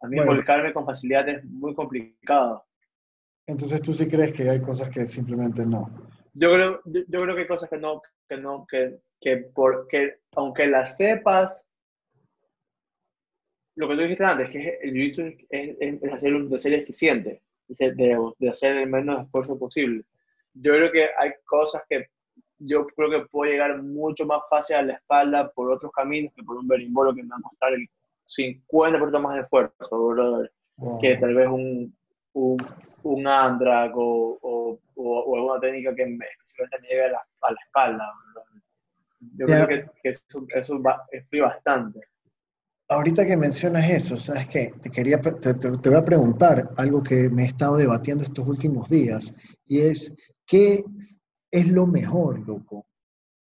A 0.00 0.08
mí 0.08 0.18
envolcarme 0.18 0.72
con 0.72 0.84
facilidad 0.84 1.28
es 1.28 1.44
muy 1.44 1.74
complicado. 1.74 2.64
Entonces 3.46 3.80
tú 3.80 3.92
sí 3.92 4.08
crees 4.08 4.32
que 4.32 4.48
hay 4.48 4.60
cosas 4.60 4.88
que 4.90 5.06
simplemente 5.06 5.64
no. 5.64 5.88
Yo 6.34 6.52
creo, 6.52 6.80
yo, 6.84 7.22
creo 7.22 7.34
que 7.34 7.42
hay 7.42 7.48
cosas 7.48 7.70
que 7.70 7.78
no, 7.78 8.02
que 8.28 8.36
no, 8.36 8.66
que, 8.68 8.98
que 9.20 9.36
porque 9.54 10.20
aunque 10.34 10.66
las 10.66 10.96
sepas, 10.96 11.66
lo 13.76 13.88
que 13.88 13.94
tú 13.94 14.00
dijiste 14.02 14.24
antes, 14.24 14.50
que 14.50 14.78
el 14.82 14.92
jiu 14.92 15.34
es, 15.50 15.76
es, 15.80 16.12
hacer 16.12 16.34
un, 16.34 16.50
de 16.50 16.58
ser 16.58 16.74
eficiente, 16.74 17.42
de, 17.68 18.32
de 18.38 18.50
hacer 18.50 18.76
el 18.76 18.90
menos 18.90 19.22
esfuerzo 19.22 19.58
posible. 19.58 20.04
Yo 20.52 20.72
creo 20.72 20.92
que 20.92 21.08
hay 21.18 21.32
cosas 21.44 21.82
que 21.88 22.06
yo 22.58 22.86
creo 22.86 23.10
que 23.10 23.28
puedo 23.28 23.50
llegar 23.50 23.82
mucho 23.82 24.24
más 24.24 24.42
fácil 24.48 24.76
a 24.76 24.82
la 24.82 24.94
espalda 24.94 25.50
por 25.52 25.70
otros 25.70 25.92
caminos 25.92 26.32
que 26.34 26.42
por 26.42 26.56
un 26.56 26.66
berimbolo 26.66 27.14
que 27.14 27.22
me 27.22 27.28
va 27.28 27.36
a 27.36 27.42
costar 27.42 27.74
el 27.74 27.88
50% 28.26 29.20
más 29.20 29.34
de 29.34 29.40
esfuerzo, 29.42 30.08
brother, 30.08 30.52
que 31.00 31.16
tal 31.16 31.34
vez 31.34 31.48
un, 31.48 31.96
un, 32.32 32.56
un 33.02 33.26
Andrak 33.26 33.96
o, 33.96 34.38
o, 34.40 34.80
o, 34.94 35.36
alguna 35.36 35.60
técnica 35.60 35.94
que 35.94 36.06
me, 36.06 36.16
me 36.16 36.88
llegue 36.88 37.04
a 37.04 37.12
la, 37.12 37.18
a 37.42 37.50
la 37.50 37.58
espalda. 37.64 38.12
Yo 39.36 39.46
creo 39.46 39.66
que, 39.66 39.86
que, 40.02 40.08
eso, 40.10 40.46
eso 40.54 40.82
va, 40.82 41.06
bastante. 41.40 42.00
Ahorita 42.88 43.26
que 43.26 43.36
mencionas 43.36 43.90
eso, 43.90 44.16
¿sabes 44.16 44.48
qué? 44.48 44.72
Te, 44.80 44.90
quería, 44.90 45.20
te, 45.20 45.32
te, 45.32 45.54
te 45.54 45.88
voy 45.88 45.98
a 45.98 46.04
preguntar 46.04 46.68
algo 46.76 47.02
que 47.02 47.28
me 47.28 47.42
he 47.42 47.46
estado 47.46 47.76
debatiendo 47.76 48.22
estos 48.22 48.46
últimos 48.46 48.88
días, 48.88 49.34
y 49.66 49.80
es, 49.80 50.14
¿qué 50.46 50.84
es 51.50 51.68
lo 51.68 51.86
mejor, 51.86 52.46
loco. 52.46 52.86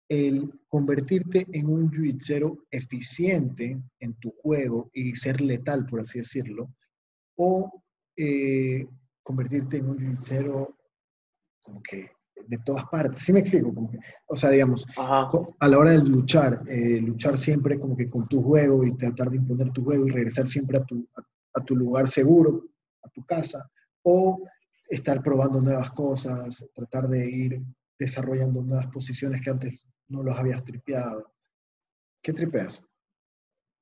El 0.08 0.59
convertirte 0.70 1.46
en 1.52 1.68
un 1.68 1.90
jiu 1.90 2.64
eficiente 2.70 3.76
en 3.98 4.14
tu 4.14 4.30
juego 4.40 4.88
y 4.94 5.14
ser 5.16 5.40
letal, 5.40 5.84
por 5.84 6.00
así 6.00 6.20
decirlo, 6.20 6.72
o 7.36 7.82
eh, 8.16 8.86
convertirte 9.22 9.78
en 9.78 9.90
un 9.90 9.98
jiu 10.22 10.76
como 11.62 11.82
que 11.82 12.10
de 12.46 12.58
todas 12.58 12.84
partes. 12.86 13.20
¿Sí 13.20 13.32
me 13.32 13.40
explico? 13.40 13.74
Como 13.74 13.90
que, 13.90 13.98
o 14.26 14.36
sea, 14.36 14.50
digamos, 14.50 14.86
a 14.96 15.68
la 15.68 15.78
hora 15.78 15.90
de 15.90 15.98
luchar, 15.98 16.62
eh, 16.68 17.00
luchar 17.00 17.36
siempre 17.36 17.78
como 17.78 17.96
que 17.96 18.08
con 18.08 18.28
tu 18.28 18.40
juego 18.40 18.84
y 18.84 18.96
tratar 18.96 19.28
de 19.28 19.36
imponer 19.36 19.72
tu 19.72 19.82
juego 19.82 20.06
y 20.06 20.10
regresar 20.10 20.46
siempre 20.46 20.78
a 20.78 20.84
tu, 20.84 21.06
a 21.54 21.64
tu 21.64 21.74
lugar 21.74 22.08
seguro, 22.08 22.64
a 23.02 23.08
tu 23.08 23.24
casa, 23.24 23.68
o 24.02 24.40
estar 24.88 25.20
probando 25.20 25.60
nuevas 25.60 25.90
cosas, 25.90 26.64
tratar 26.74 27.08
de 27.08 27.28
ir 27.28 27.62
desarrollando 27.98 28.62
nuevas 28.62 28.86
posiciones 28.86 29.40
que 29.42 29.50
antes 29.50 29.84
no 30.10 30.22
los 30.22 30.36
habías 30.36 30.62
tripeado. 30.64 31.32
¿Qué 32.22 32.32
tripeas? 32.32 32.84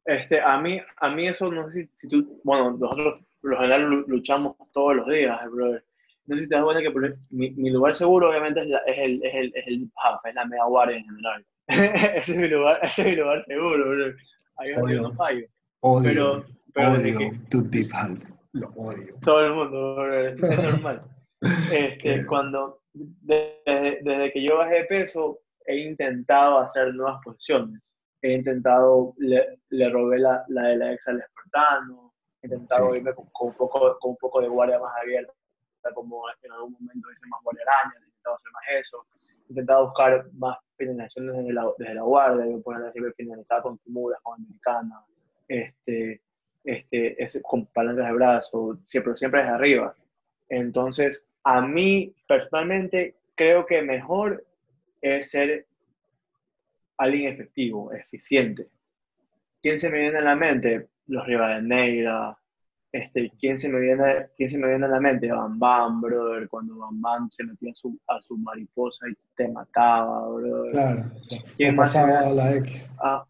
Este, 0.05 0.41
a, 0.41 0.59
mí, 0.59 0.81
a 0.99 1.09
mí 1.11 1.29
eso, 1.29 1.51
no 1.51 1.69
sé 1.71 1.91
si, 1.95 2.09
tú, 2.09 2.41
bueno, 2.45 2.71
nosotros 2.79 3.25
por 3.41 3.51
lo 3.51 3.59
general 3.59 4.05
luchamos 4.07 4.57
todos 4.73 4.97
los 4.97 5.07
días, 5.07 5.39
brother. 5.51 5.85
No 6.27 6.37
sé 6.37 6.43
si 6.43 6.49
te 6.49 6.55
das 6.55 6.65
cuenta 6.65 6.83
que 6.83 6.91
mi, 7.31 7.51
mi, 7.53 7.71
lugar 7.71 7.95
seguro 7.95 8.31
obviamente 8.31 8.61
es, 8.61 8.69
es, 8.87 8.99
el, 8.99 9.25
es, 9.25 9.35
el, 9.35 9.53
es 9.55 9.67
el 9.67 9.91
es 10.25 10.35
la 10.35 10.45
media 10.45 10.65
guardia 10.65 10.97
en 10.99 11.05
general. 11.05 11.47
ese, 11.67 12.33
es 12.33 12.39
mi 12.39 12.49
lugar, 12.49 12.79
ese 12.83 13.03
es 13.03 13.09
mi 13.09 13.17
lugar 13.17 13.45
seguro, 13.47 13.89
brother. 13.89 14.17
Ahí 14.57 14.73
odio, 14.75 15.03
no 15.03 15.15
fallo. 15.15 15.47
Odio, 15.81 16.03
pero, 16.03 16.47
pero 16.75 16.93
odio 16.93 17.19
que, 17.19 17.39
tu 17.51 17.63
deep 17.63 17.91
half. 17.93 18.19
Lo 18.53 18.69
odio. 18.77 19.15
Todo 19.23 19.45
el 19.45 19.55
mundo, 19.55 19.95
brother. 19.95 20.45
Es 20.45 20.63
normal. 20.63 21.03
Este, 21.73 22.27
cuando, 22.27 22.83
desde, 22.93 24.01
desde, 24.03 24.33
que 24.33 24.43
yo 24.43 24.57
bajé 24.57 24.79
de 24.79 24.85
peso, 24.87 25.39
he 25.69 25.77
intentado 25.77 26.59
hacer 26.59 26.95
nuevas 26.95 27.21
posiciones. 27.23 27.93
He 28.23 28.33
intentado, 28.33 29.15
le, 29.19 29.61
le 29.69 29.91
robé 29.91 30.19
la, 30.19 30.43
la, 30.49 30.63
de 30.69 30.77
la 30.77 30.93
ex 30.93 31.07
al 31.09 31.21
espartano, 31.21 32.15
he 32.43 32.47
intentado 32.47 32.97
irme 32.97 33.15
con, 33.15 33.27
un 33.27 33.55
poco, 33.55 33.99
con 34.01 34.11
un 34.11 34.17
poco 34.17 34.41
de 34.41 34.49
guardia 34.49 34.79
más 34.79 34.97
abierta, 35.01 35.33
como 35.95 36.23
en 36.43 36.53
algún 36.53 36.73
momento 36.73 37.11
hice 37.13 37.27
más 37.29 37.41
guardia 37.45 37.63
araña, 37.69 37.95
he 37.97 38.07
intentado 38.07 38.37
hacer 38.37 38.53
más 38.53 38.65
eso, 38.81 39.07
he 39.21 39.53
intentado 39.53 39.85
buscar 39.87 40.27
más 40.33 40.59
finalizaciones 40.77 41.37
desde 41.37 41.53
la, 41.53 41.71
desde 41.79 41.95
la 41.95 42.03
guardia, 42.03 42.47
yo 42.47 42.63
puedo 42.63 42.91
siempre 42.91 43.13
finalizar 43.13 43.63
con 43.63 43.79
Kimura, 43.79 44.19
con 44.23 44.41
Americana, 44.41 45.05
este, 45.47 46.23
este, 46.65 47.23
es, 47.23 47.39
con 47.43 47.67
palancas 47.67 48.07
de 48.07 48.13
brazo, 48.15 48.79
siempre, 48.85 49.17
siempre 49.17 49.41
desde 49.41 49.55
arriba. 49.55 49.95
Entonces, 50.49 51.27
a 51.45 51.61
mí 51.61 52.15
personalmente 52.27 53.17
creo 53.35 53.67
que 53.67 53.83
mejor 53.83 54.45
es 55.01 55.31
ser 55.31 55.67
alguien 56.97 57.33
efectivo, 57.33 57.93
eficiente. 57.93 58.69
¿Quién 59.63 59.81
se 59.81 59.91
me 59.91 60.01
viene 60.01 60.19
a 60.19 60.23
la 60.23 60.37
mente? 60.37 60.89
Los 61.07 61.27
Negra, 61.63 62.37
este, 62.91 63.31
¿quién, 63.39 63.59
se 63.59 63.69
me 63.69 63.81
viene, 63.81 64.29
¿quién 64.37 64.49
se 64.49 64.59
me 64.59 64.69
viene 64.69 64.87
a 64.87 64.89
la 64.89 65.01
mente? 65.01 65.31
Bam 65.31 65.59
Bam, 65.59 66.01
brother, 66.01 66.49
cuando 66.49 66.77
Bam 66.79 67.01
Bam 67.01 67.31
se 67.31 67.45
metía 67.45 67.71
a 67.73 67.75
su, 67.75 67.99
a 68.07 68.21
su 68.21 68.37
mariposa 68.37 69.07
y 69.09 69.17
te 69.37 69.49
mataba, 69.49 70.29
brother. 70.29 70.73
Claro, 70.73 71.05
¿quién 71.57 71.77
más 71.77 71.95
pasaba 71.95 72.33
la 72.33 72.57
X? 72.57 72.95
Ah, 73.01 73.27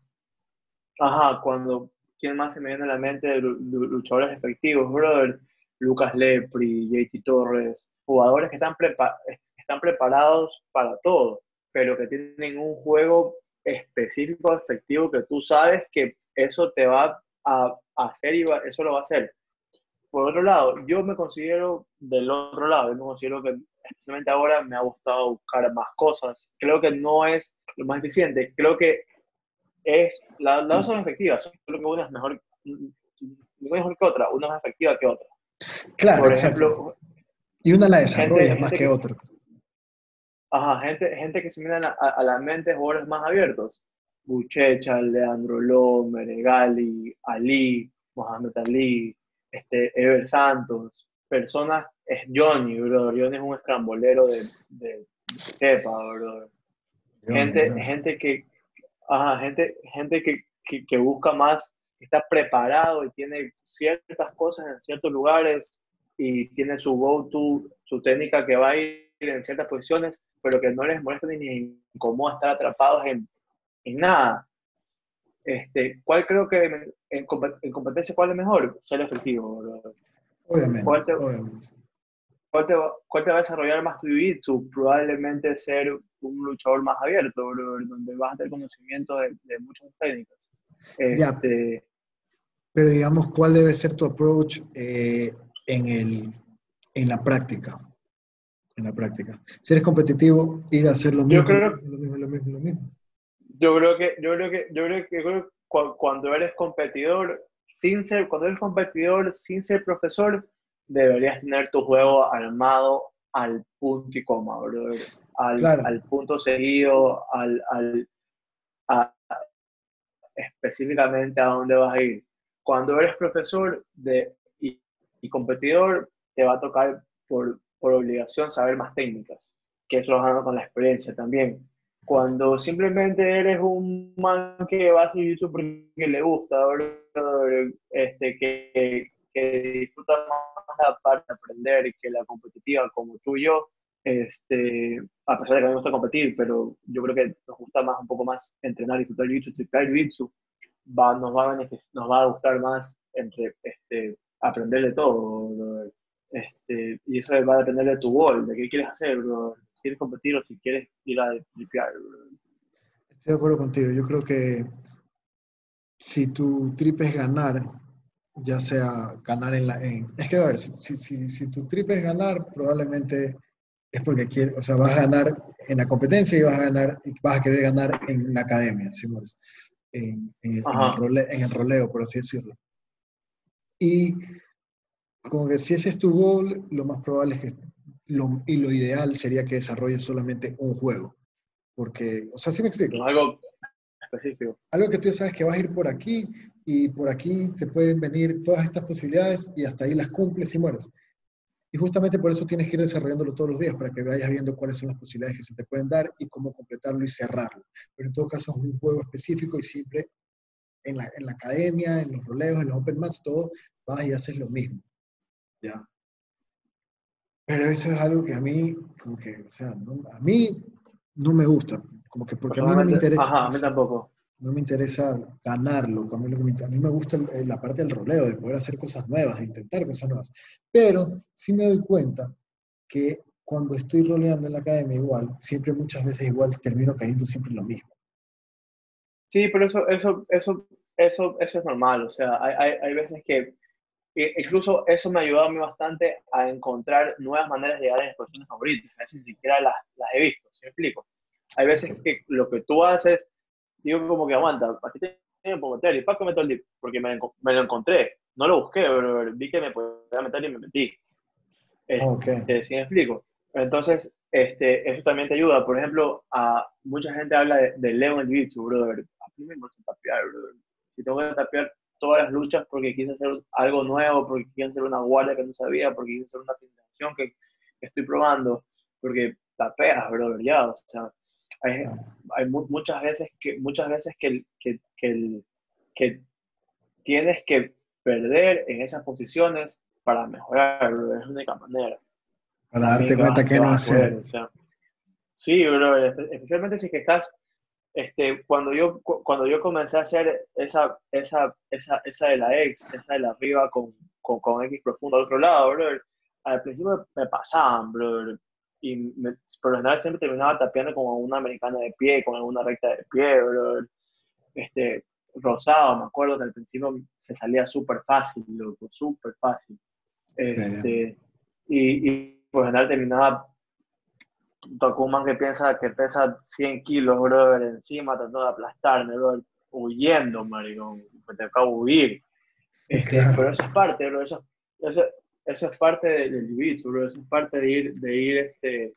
ajá, 1.00 1.40
cuando, 1.42 1.90
¿quién 2.18 2.36
más 2.36 2.54
se 2.54 2.60
me 2.60 2.68
viene 2.68 2.84
a 2.84 2.88
la 2.88 2.98
mente 2.98 3.26
de 3.26 3.40
luchadores 3.40 4.36
efectivos, 4.36 4.92
brother? 4.92 5.40
Lucas 5.80 6.14
Lepri, 6.14 6.88
JT 6.88 7.22
Torres, 7.24 7.86
jugadores 8.04 8.50
que 8.50 8.56
están, 8.56 8.74
están 9.56 9.80
preparados 9.80 10.62
para 10.72 10.96
todo, 11.02 11.40
pero 11.72 11.96
que 11.96 12.06
tienen 12.06 12.58
un 12.58 12.74
juego 12.76 13.36
específico, 13.64 14.54
efectivo, 14.54 15.10
que 15.10 15.22
tú 15.22 15.40
sabes 15.40 15.82
que 15.92 16.16
eso 16.34 16.72
te 16.72 16.86
va 16.86 17.20
a 17.44 17.78
hacer 17.96 18.34
y 18.34 18.44
eso 18.66 18.84
lo 18.84 18.92
va 18.92 19.00
a 19.00 19.02
hacer. 19.02 19.32
Por 20.10 20.30
otro 20.30 20.42
lado, 20.42 20.86
yo 20.86 21.02
me 21.02 21.14
considero 21.14 21.86
del 21.98 22.30
otro 22.30 22.66
lado, 22.66 22.88
yo 22.88 22.94
me 22.94 23.00
considero 23.00 23.42
que 23.42 23.56
especialmente 23.84 24.30
ahora 24.30 24.62
me 24.62 24.76
ha 24.76 24.80
gustado 24.80 25.32
buscar 25.32 25.72
más 25.72 25.88
cosas. 25.96 26.48
Creo 26.58 26.80
que 26.80 26.90
no 26.90 27.26
es 27.26 27.52
lo 27.76 27.86
más 27.86 27.98
eficiente, 27.98 28.52
creo 28.56 28.76
que 28.76 29.02
es, 29.84 30.20
las 30.38 30.66
dos 30.66 30.86
son 30.86 31.00
efectivas, 31.00 31.50
creo 31.66 31.78
que 31.78 31.84
una 31.84 32.04
es 32.04 32.10
mejor, 32.10 32.42
mejor 33.60 33.96
que 33.98 34.06
otra, 34.06 34.30
una 34.30 34.46
es 34.46 34.50
más 34.50 34.58
efectiva 34.64 34.98
que 34.98 35.06
otra. 35.06 35.26
Claro, 35.96 36.22
por 36.22 36.32
ejemplo. 36.32 36.96
Y 37.62 37.72
una 37.72 37.88
la 37.88 38.00
desarrolla 38.00 38.56
más 38.56 38.70
que, 38.70 38.86
otra. 38.86 39.16
Ajá, 40.50 40.80
gente, 40.80 41.14
gente 41.16 41.42
que 41.42 41.50
se 41.50 41.62
mira 41.62 41.78
a, 41.78 42.22
la 42.22 42.38
mente 42.38 42.74
jugadores 42.74 43.08
más 43.08 43.24
abiertos. 43.26 43.82
Buchecha, 44.24 45.00
Leandro 45.00 45.60
Lomer, 45.60 46.42
Gali, 46.42 47.14
Ali, 47.24 47.90
Mohamed 48.14 48.52
Ali, 48.56 49.16
este, 49.50 49.92
Ever 49.94 50.26
Santos, 50.26 51.06
personas, 51.28 51.86
es 52.06 52.22
Johnny, 52.34 52.80
bro. 52.80 53.10
Johnny 53.10 53.36
es 53.36 53.42
un 53.42 53.54
escrambolero 53.54 54.26
de, 54.26 54.48
de, 54.68 55.06
cepa, 55.52 55.90
bro. 55.90 56.50
Gente, 57.26 57.72
gente 57.82 58.18
que, 58.18 58.46
ajá, 59.08 59.40
gente, 59.40 59.76
gente 59.92 60.22
que, 60.22 60.44
que, 60.64 60.86
que 60.86 60.96
busca 60.96 61.32
más 61.32 61.74
está 62.00 62.24
preparado 62.28 63.04
y 63.04 63.10
tiene 63.10 63.52
ciertas 63.64 64.34
cosas 64.34 64.66
en 64.66 64.80
ciertos 64.82 65.12
lugares 65.12 65.78
y 66.16 66.48
tiene 66.54 66.78
su 66.78 66.92
go-to, 66.94 67.64
su 67.84 68.00
técnica 68.02 68.46
que 68.46 68.56
va 68.56 68.70
a 68.70 68.76
ir 68.76 69.08
en 69.20 69.44
ciertas 69.44 69.66
posiciones, 69.68 70.22
pero 70.42 70.60
que 70.60 70.70
no 70.70 70.84
les 70.84 71.02
molesta 71.02 71.26
ni 71.26 71.38
les 71.38 71.70
incomoda 71.94 72.34
estar 72.34 72.50
atrapados 72.50 73.04
en, 73.06 73.28
en 73.84 73.96
nada. 73.96 74.46
Este, 75.44 76.00
¿Cuál 76.04 76.26
creo 76.26 76.48
que 76.48 76.92
en, 77.10 77.26
competencia 77.72 78.14
cuál 78.14 78.30
es 78.30 78.36
mejor? 78.36 78.76
Ser 78.80 79.00
efectivo. 79.00 79.82
Obviamente. 80.46 80.84
¿Cuál 80.84 81.04
te, 81.04 81.12
¿cuál 82.50 82.66
te, 83.24 83.30
va 83.30 83.36
a 83.36 83.40
desarrollar 83.40 83.82
más 83.82 84.00
tu 84.00 84.08
jiu 84.08 84.70
Probablemente 84.70 85.56
ser 85.56 85.90
un 86.20 86.44
luchador 86.44 86.82
más 86.82 86.96
abierto, 87.00 87.42
donde 87.42 88.16
vas 88.16 88.34
a 88.34 88.36
tener 88.36 88.50
conocimiento 88.50 89.16
de, 89.18 89.36
de 89.44 89.58
muchas 89.60 89.88
técnicas. 89.98 90.38
Este, 90.98 91.84
pero 92.72 92.90
digamos, 92.90 93.28
¿cuál 93.32 93.54
debe 93.54 93.74
ser 93.74 93.94
tu 93.94 94.04
approach 94.04 94.60
eh, 94.74 95.34
en, 95.66 95.88
el, 95.88 96.32
en 96.94 97.08
la 97.08 97.22
práctica? 97.22 97.80
En 98.78 98.84
la 98.84 98.92
práctica. 98.92 99.38
Si 99.62 99.74
eres 99.74 99.84
competitivo, 99.84 100.62
ir 100.70 100.88
a 100.88 100.92
hacer 100.92 101.14
lo 101.14 101.24
mismo. 101.24 101.42
Yo 101.42 101.46
creo, 101.46 101.76
lo 101.82 101.98
mismo, 101.98 102.16
lo 102.16 102.60
mismo, 102.60 102.90
Yo 103.58 103.76
creo 103.76 103.98
que, 103.98 104.16
yo 104.22 104.34
creo 104.34 104.50
que, 104.50 104.66
yo 104.72 104.84
creo 104.84 105.06
que 105.08 105.48
cuando 105.98 106.34
eres 106.34 106.54
competidor, 106.54 107.44
sin 107.66 108.04
ser, 108.04 108.28
cuando 108.28 108.46
eres 108.46 108.58
competidor 108.58 109.34
sin 109.34 109.62
ser 109.62 109.84
profesor, 109.84 110.48
deberías 110.86 111.40
tener 111.40 111.68
tu 111.70 111.82
juego 111.82 112.32
armado 112.32 113.02
al 113.32 113.64
punto 113.78 114.16
y 114.18 114.24
coma, 114.24 114.56
Al, 115.36 115.66
al 115.66 116.02
punto 116.02 116.38
seguido, 116.38 117.24
al, 117.32 117.62
al 117.70 118.08
específicamente 120.34 121.40
a 121.40 121.46
dónde 121.46 121.74
vas 121.74 121.94
a 121.94 122.02
ir 122.02 122.24
cuando 122.68 123.00
eres 123.00 123.16
profesor 123.16 123.82
de, 123.94 124.36
y, 124.60 124.78
competidor, 125.30 126.10
te 126.34 126.44
va 126.44 126.56
a 126.56 126.60
tocar 126.60 127.02
por, 127.26 127.58
por, 127.80 127.92
obligación 127.92 128.50
saber 128.50 128.76
más 128.76 128.94
técnicas, 128.94 129.48
que 129.88 129.98
eso 129.98 130.12
lo 130.12 130.22
gano 130.22 130.44
con 130.44 130.54
la 130.54 130.62
experiencia 130.62 131.14
también. 131.14 131.68
Cuando 132.04 132.58
simplemente 132.58 133.22
eres 133.22 133.60
un 133.60 134.14
man 134.16 134.56
que 134.68 134.90
va 134.90 135.04
a 135.04 135.12
seguir 135.12 135.38
porque 135.40 135.90
le 135.96 136.22
gusta, 136.22 136.56
este, 137.90 138.38
que, 138.38 139.12
que 139.34 139.90
más 139.96 140.78
la 140.78 140.98
parte 141.02 141.26
de 141.28 141.34
aprender 141.34 141.94
que 142.00 142.10
la 142.10 142.24
competitiva 142.24 142.90
como 142.94 143.18
tú 143.18 143.36
y 143.36 143.44
yo, 143.44 143.68
este, 144.04 145.00
a 145.26 145.38
pesar 145.38 145.56
de 145.56 145.60
que 145.60 145.66
a 145.66 145.68
mí 145.68 145.68
me 145.68 145.74
gusta 145.74 145.90
competir, 145.90 146.34
pero 146.36 146.76
yo 146.84 147.02
creo 147.02 147.14
que 147.14 147.36
nos 147.46 147.58
gusta 147.58 147.82
más 147.82 147.96
un 148.00 148.06
poco 148.06 148.24
más 148.24 148.50
entrenar, 148.62 148.98
disfrutar 148.98 149.26
el 149.26 149.32
jiu-jitsu, 149.32 149.68
el 149.72 150.10
jiu 150.10 150.30
va, 150.98 151.14
nos, 151.18 151.34
va 151.34 151.52
a 151.52 151.56
nos 151.56 152.10
va 152.10 152.22
a 152.22 152.26
gustar 152.26 152.60
más 152.60 152.96
entre, 153.12 153.54
este, 153.62 154.16
aprender 154.40 154.82
de 154.82 154.92
todo. 154.92 155.90
Este, 156.30 157.00
y 157.06 157.18
eso 157.18 157.32
va 157.46 157.54
a 157.54 157.58
depender 157.58 157.86
de 157.86 157.98
tu 157.98 158.12
gol, 158.12 158.46
de 158.46 158.56
qué 158.56 158.68
quieres 158.68 158.88
hacer, 158.88 159.18
si 159.72 159.80
quieres 159.80 159.98
competir 159.98 160.36
o 160.36 160.44
si 160.44 160.56
quieres 160.58 160.88
ir 161.04 161.20
a 161.20 161.30
tripear. 161.54 161.88
Estoy 163.10 163.32
de 163.32 163.34
acuerdo 163.34 163.58
contigo. 163.58 163.90
Yo 163.90 164.06
creo 164.06 164.22
que 164.22 164.64
si 165.98 166.28
tu 166.28 166.74
trip 166.76 167.00
es 167.00 167.14
ganar, 167.14 167.62
ya 168.36 168.60
sea 168.60 169.14
ganar 169.24 169.54
en 169.54 169.66
la... 169.66 169.82
En, 169.82 170.06
es 170.16 170.28
que 170.28 170.36
a 170.36 170.46
ver, 170.46 170.58
si, 170.58 170.96
si, 170.96 171.28
si 171.28 171.50
tu 171.50 171.66
trip 171.66 171.90
es 171.90 172.02
ganar, 172.02 172.46
probablemente 172.54 173.36
es 173.90 174.02
porque 174.02 174.28
quieres, 174.28 174.56
o 174.56 174.62
sea, 174.62 174.76
vas 174.76 174.92
a 174.96 175.02
ganar 175.02 175.42
en 175.66 175.78
la 175.78 175.86
competencia 175.86 176.38
y 176.38 176.42
vas 176.42 176.58
a 176.58 176.64
ganar, 176.64 177.00
vas 177.22 177.38
a 177.38 177.42
querer 177.42 177.62
ganar 177.62 178.00
en 178.08 178.34
la 178.34 178.42
academia, 178.42 178.90
¿sí? 178.90 179.06
en, 179.92 180.34
el, 180.42 181.50
roleo, 181.50 181.90
por 181.90 182.02
así 182.02 182.18
decirlo. 182.18 182.54
Y 183.78 184.14
como 185.22 185.48
que 185.48 185.58
si 185.58 185.74
ese 185.74 185.88
es 185.88 185.98
tu 185.98 186.10
gol, 186.10 186.66
lo 186.70 186.84
más 186.84 187.02
probable 187.02 187.36
es 187.36 187.40
que, 187.40 187.56
lo, 188.06 188.42
y 188.46 188.56
lo 188.56 188.70
ideal 188.70 189.16
sería 189.16 189.44
que 189.44 189.56
desarrolles 189.56 190.02
solamente 190.02 190.56
un 190.58 190.74
juego. 190.74 191.16
Porque, 191.74 192.28
o 192.32 192.38
sea, 192.38 192.52
si 192.52 192.62
me 192.62 192.68
explico. 192.68 193.04
Algo 193.04 193.40
específico. 194.00 194.58
Algo 194.70 194.88
que 194.88 194.98
tú 194.98 195.12
sabes 195.12 195.34
que 195.34 195.44
vas 195.44 195.56
a 195.56 195.60
ir 195.60 195.72
por 195.72 195.86
aquí 195.86 196.26
y 196.64 196.88
por 196.88 197.08
aquí 197.08 197.48
te 197.56 197.66
pueden 197.66 198.00
venir 198.00 198.42
todas 198.42 198.64
estas 198.64 198.84
posibilidades 198.84 199.48
y 199.56 199.64
hasta 199.64 199.84
ahí 199.84 199.94
las 199.94 200.08
cumples 200.08 200.54
y 200.54 200.58
mueres. 200.58 200.90
Y 201.70 201.76
justamente 201.76 202.18
por 202.18 202.32
eso 202.32 202.46
tienes 202.46 202.68
que 202.68 202.76
ir 202.76 202.80
desarrollándolo 202.80 203.34
todos 203.34 203.50
los 203.50 203.58
días, 203.58 203.74
para 203.74 203.90
que 203.90 204.02
vayas 204.02 204.30
viendo 204.30 204.56
cuáles 204.56 204.78
son 204.78 204.88
las 204.88 204.98
posibilidades 204.98 205.36
que 205.36 205.42
se 205.42 205.54
te 205.54 205.64
pueden 205.64 205.88
dar 205.88 206.10
y 206.18 206.26
cómo 206.28 206.52
completarlo 206.52 207.04
y 207.04 207.08
cerrarlo. 207.08 207.62
Pero 207.94 208.08
en 208.08 208.12
todo 208.14 208.26
caso 208.26 208.54
es 208.56 208.64
un 208.64 208.78
juego 208.78 209.02
específico 209.02 209.58
y 209.58 209.62
siempre 209.62 210.08
en 210.84 210.96
la, 210.96 211.10
en 211.16 211.26
la 211.26 211.32
academia, 211.32 212.00
en 212.00 212.12
los 212.12 212.24
roleos, 212.24 212.62
en 212.62 212.68
los 212.68 212.78
open 212.78 212.98
mats, 212.98 213.20
todo, 213.22 213.52
vas 213.86 214.06
y 214.06 214.12
haces 214.12 214.36
lo 214.38 214.48
mismo. 214.48 214.82
¿Ya? 215.62 215.84
Pero 217.46 217.64
eso 217.64 217.90
es 217.90 218.00
algo 218.00 218.24
que 218.24 218.34
a 218.34 218.40
mí, 218.40 218.76
como 219.00 219.16
que, 219.16 219.42
o 219.46 219.50
sea, 219.50 219.70
a 219.70 220.20
mí 220.20 220.62
no 221.14 221.32
me 221.32 221.46
gusta, 221.46 221.82
como 222.08 222.26
que 222.26 222.36
porque 222.36 222.60
a 222.60 222.64
mí 222.64 222.70
no 222.70 222.84
me 222.84 222.92
interesa. 222.92 223.22
Ajá, 223.22 223.46
a 223.46 223.50
mí 223.50 223.60
tampoco 223.60 224.12
no 224.40 224.52
me 224.52 224.60
interesa 224.60 225.18
ganarlo, 225.44 226.08
a 226.12 226.16
mí, 226.16 226.28
me, 226.28 226.88
gusta 226.88 227.18
la 227.44 227.60
parte 227.60 227.82
del 227.82 227.90
roleo, 227.90 228.26
de 228.26 228.36
poder 228.36 228.56
hacer 228.56 228.78
cosas 228.78 229.08
nuevas, 229.08 229.38
de 229.38 229.46
intentar 229.46 229.84
cosas 229.86 230.08
nuevas. 230.08 230.32
Pero 230.70 231.24
sí 231.34 231.52
me 231.52 231.66
doy 231.66 231.80
cuenta 231.80 232.32
que 232.88 233.24
cuando 233.44 233.74
estoy 233.74 234.04
roleando 234.04 234.46
en 234.46 234.52
la 234.52 234.60
academia 234.60 234.96
igual, 234.96 235.36
siempre 235.40 235.72
muchas 235.72 236.04
veces 236.04 236.28
igual 236.28 236.58
termino 236.60 236.94
cayendo 236.96 237.26
siempre 237.26 237.52
lo 237.52 237.64
mismo. 237.64 237.88
Sí, 239.30 239.48
pero 239.48 239.66
eso, 239.66 239.88
eso, 239.88 240.24
eso, 240.28 240.66
eso, 240.96 241.36
eso 241.40 241.58
es 241.58 241.64
normal, 241.64 242.06
o 242.06 242.10
sea, 242.10 242.38
hay, 242.40 242.74
hay, 242.80 242.94
veces 242.94 243.22
que 243.24 243.56
incluso 244.14 244.84
eso 244.86 245.10
me 245.10 245.20
ha 245.20 245.22
ayudado 245.22 245.48
a 245.48 245.52
mí 245.52 245.58
bastante 245.58 246.18
a 246.32 246.48
encontrar 246.48 247.14
nuevas 247.18 247.48
maneras 247.48 247.78
de 247.78 247.86
llegar 247.86 248.02
a 248.02 248.06
mis 248.06 248.14
posiciones 248.16 248.48
favoritas, 248.48 248.90
a 248.98 249.02
veces 249.02 249.20
ni 249.24 249.34
siquiera 249.34 249.60
las, 249.60 249.74
las 249.96 250.08
he 250.14 250.20
visto, 250.20 250.48
¿sí 250.52 250.60
me 250.62 250.68
explico? 250.68 251.06
Hay 251.56 251.66
veces 251.66 251.96
que 252.02 252.22
lo 252.28 252.50
que 252.50 252.62
tú 252.62 252.84
haces 252.84 253.26
digo 253.82 254.06
como 254.08 254.26
que 254.26 254.34
aguanta, 254.34 254.78
aquí 254.82 254.98
que 254.98 255.18
meter 255.42 256.04
Paco 256.04 256.24
meto 256.24 256.40
el 256.40 256.48
dip, 256.48 256.64
porque 256.80 257.00
me, 257.00 257.18
me, 257.40 257.52
lo 257.52 257.62
encontré, 257.62 258.18
no 258.36 258.48
lo 258.48 258.62
busqué, 258.62 258.82
pero 258.82 259.32
vi 259.34 259.50
que 259.50 259.60
me 259.60 259.70
podía 259.70 260.20
meter 260.22 260.44
y 260.44 260.48
me 260.48 260.58
metí. 260.58 260.94
Este, 261.86 262.06
okay. 262.06 262.62
¿Sí 262.62 262.74
me 262.74 262.82
explico? 262.82 263.24
Entonces, 263.54 264.14
este, 264.30 264.90
eso 264.90 265.02
también 265.02 265.28
te 265.28 265.34
ayuda. 265.34 265.64
Por 265.64 265.78
ejemplo, 265.78 266.24
a 266.32 266.66
mucha 266.84 267.12
gente 267.14 267.34
habla 267.34 267.56
de, 267.56 267.74
de 267.78 267.92
Leo 267.94 268.14
en 268.14 268.20
el 268.20 268.26
bicho, 268.26 268.62
brother. 268.62 269.04
A 269.20 269.26
mí 269.36 269.46
me 269.46 269.54
gusta 269.56 269.82
tapear, 269.86 270.22
brother. 270.28 270.54
Si 270.94 271.02
tengo 271.02 271.18
que 271.18 271.34
tapear 271.34 271.72
todas 271.98 272.24
las 272.24 272.32
luchas 272.32 272.66
porque 272.70 272.94
quise 272.94 273.12
hacer 273.12 273.42
algo 273.52 273.84
nuevo, 273.84 274.26
porque 274.26 274.46
quise 274.54 274.68
hacer 274.68 274.82
una 274.82 275.00
guardia 275.00 275.36
que 275.36 275.44
no 275.44 275.52
sabía, 275.52 275.94
porque 275.94 276.12
quise 276.12 276.24
hacer 276.26 276.40
una 276.40 276.54
finalización 276.54 277.14
que, 277.16 277.34
estoy 277.80 278.04
probando, 278.04 278.64
porque 279.00 279.36
tapeas, 279.56 280.10
brother, 280.10 280.44
ya, 280.44 280.66
o 280.66 280.76
sea, 280.86 281.12
hay, 281.62 281.84
hay 282.36 282.46
muchas 282.48 283.02
veces 283.02 283.28
que, 283.38 283.58
muchas 283.60 283.88
veces 283.88 284.14
que, 284.18 284.44
que, 284.58 284.80
que, 284.96 285.40
que 285.94 286.20
tienes 287.04 287.42
que 287.46 287.74
perder 288.02 288.64
en 288.68 288.82
esas 288.82 289.02
posiciones 289.04 289.80
para 290.02 290.26
mejorar, 290.26 290.90
es 290.90 291.26
la 291.26 291.28
única 291.28 291.54
manera. 291.54 291.98
Para 292.70 292.86
darte 292.86 293.16
cuenta 293.16 293.44
que, 293.44 293.60
no 293.60 293.68
hacer. 293.68 294.22
sí, 295.36 295.64
bro, 295.66 296.06
especialmente 296.06 296.78
si 296.78 296.90
que 296.90 296.98
estás, 296.98 297.34
este, 297.94 298.44
cuando 298.44 298.72
yo, 298.72 299.00
cuando 299.02 299.46
yo 299.46 299.60
comencé 299.60 299.96
a 299.98 300.02
hacer 300.02 300.46
esa, 300.54 300.98
esa, 301.10 301.54
esa, 301.70 302.00
esa 302.04 302.28
de 302.28 302.36
la 302.36 302.62
X, 302.64 302.86
esa 302.92 303.14
de 303.14 303.20
la 303.20 303.30
arriba 303.30 303.70
con, 303.70 303.94
con, 304.20 304.40
con 304.40 304.64
X 304.64 304.80
profundo 304.82 305.16
al 305.16 305.24
otro 305.24 305.38
lado, 305.38 305.72
al 306.44 306.62
principio 306.62 307.06
me 307.14 307.26
pasaban, 307.26 307.92
y 308.80 308.96
me, 309.16 309.34
por 309.60 309.72
lo 309.72 309.78
general 309.78 310.00
siempre 310.00 310.20
terminaba 310.20 310.58
tapeando 310.58 310.94
como 310.94 311.18
una 311.18 311.38
americana 311.38 311.78
de 311.80 311.94
pie, 311.98 312.22
con 312.24 312.36
alguna 312.36 312.62
recta 312.62 312.88
de 312.88 313.04
pie. 313.10 313.40
Este, 314.54 315.04
rosado, 315.34 315.98
me 315.98 316.04
acuerdo 316.04 316.38
que 316.38 316.44
al 316.44 316.52
principio 316.52 317.00
se 317.20 317.34
salía 317.34 317.66
súper 317.66 318.02
fácil, 318.06 318.44
loco, 318.48 318.86
súper 318.90 319.34
fácil. 319.40 319.78
Este, 320.36 321.16
y, 321.66 322.10
y 322.10 322.42
por 322.50 322.66
general 322.66 322.88
terminaba 322.88 323.46
tocó 324.78 325.04
un 325.04 325.12
man 325.12 325.24
que 325.24 325.34
piensa 325.34 325.78
que 325.78 325.90
pesa 325.90 326.38
100 326.40 326.84
kilos, 326.84 327.20
brother, 327.20 327.62
encima 327.62 328.16
tratando 328.16 328.42
de 328.42 328.48
aplastarme, 328.48 329.16
brother, 329.16 329.44
huyendo, 329.70 330.44
maricón, 330.44 331.02
me 331.28 331.34
te 331.36 331.44
acabo 331.44 331.70
de 331.70 331.82
huir. 331.82 332.22
Este, 332.88 333.20
pero 333.36 333.50
eso 333.50 333.62
es 333.62 333.72
parte, 333.72 334.08
bro, 334.08 334.22
eso, 334.22 334.44
eso, 334.80 335.04
eso 335.44 335.70
es 335.70 335.78
parte 335.78 336.08
del 336.30 336.48
jiu 336.48 336.90
bro, 336.90 337.06
eso 337.06 337.20
es 337.20 337.26
parte 337.28 337.60
de 337.60 337.70
ir, 337.70 337.94
de 337.96 338.16
ir, 338.16 338.38
este, 338.38 338.94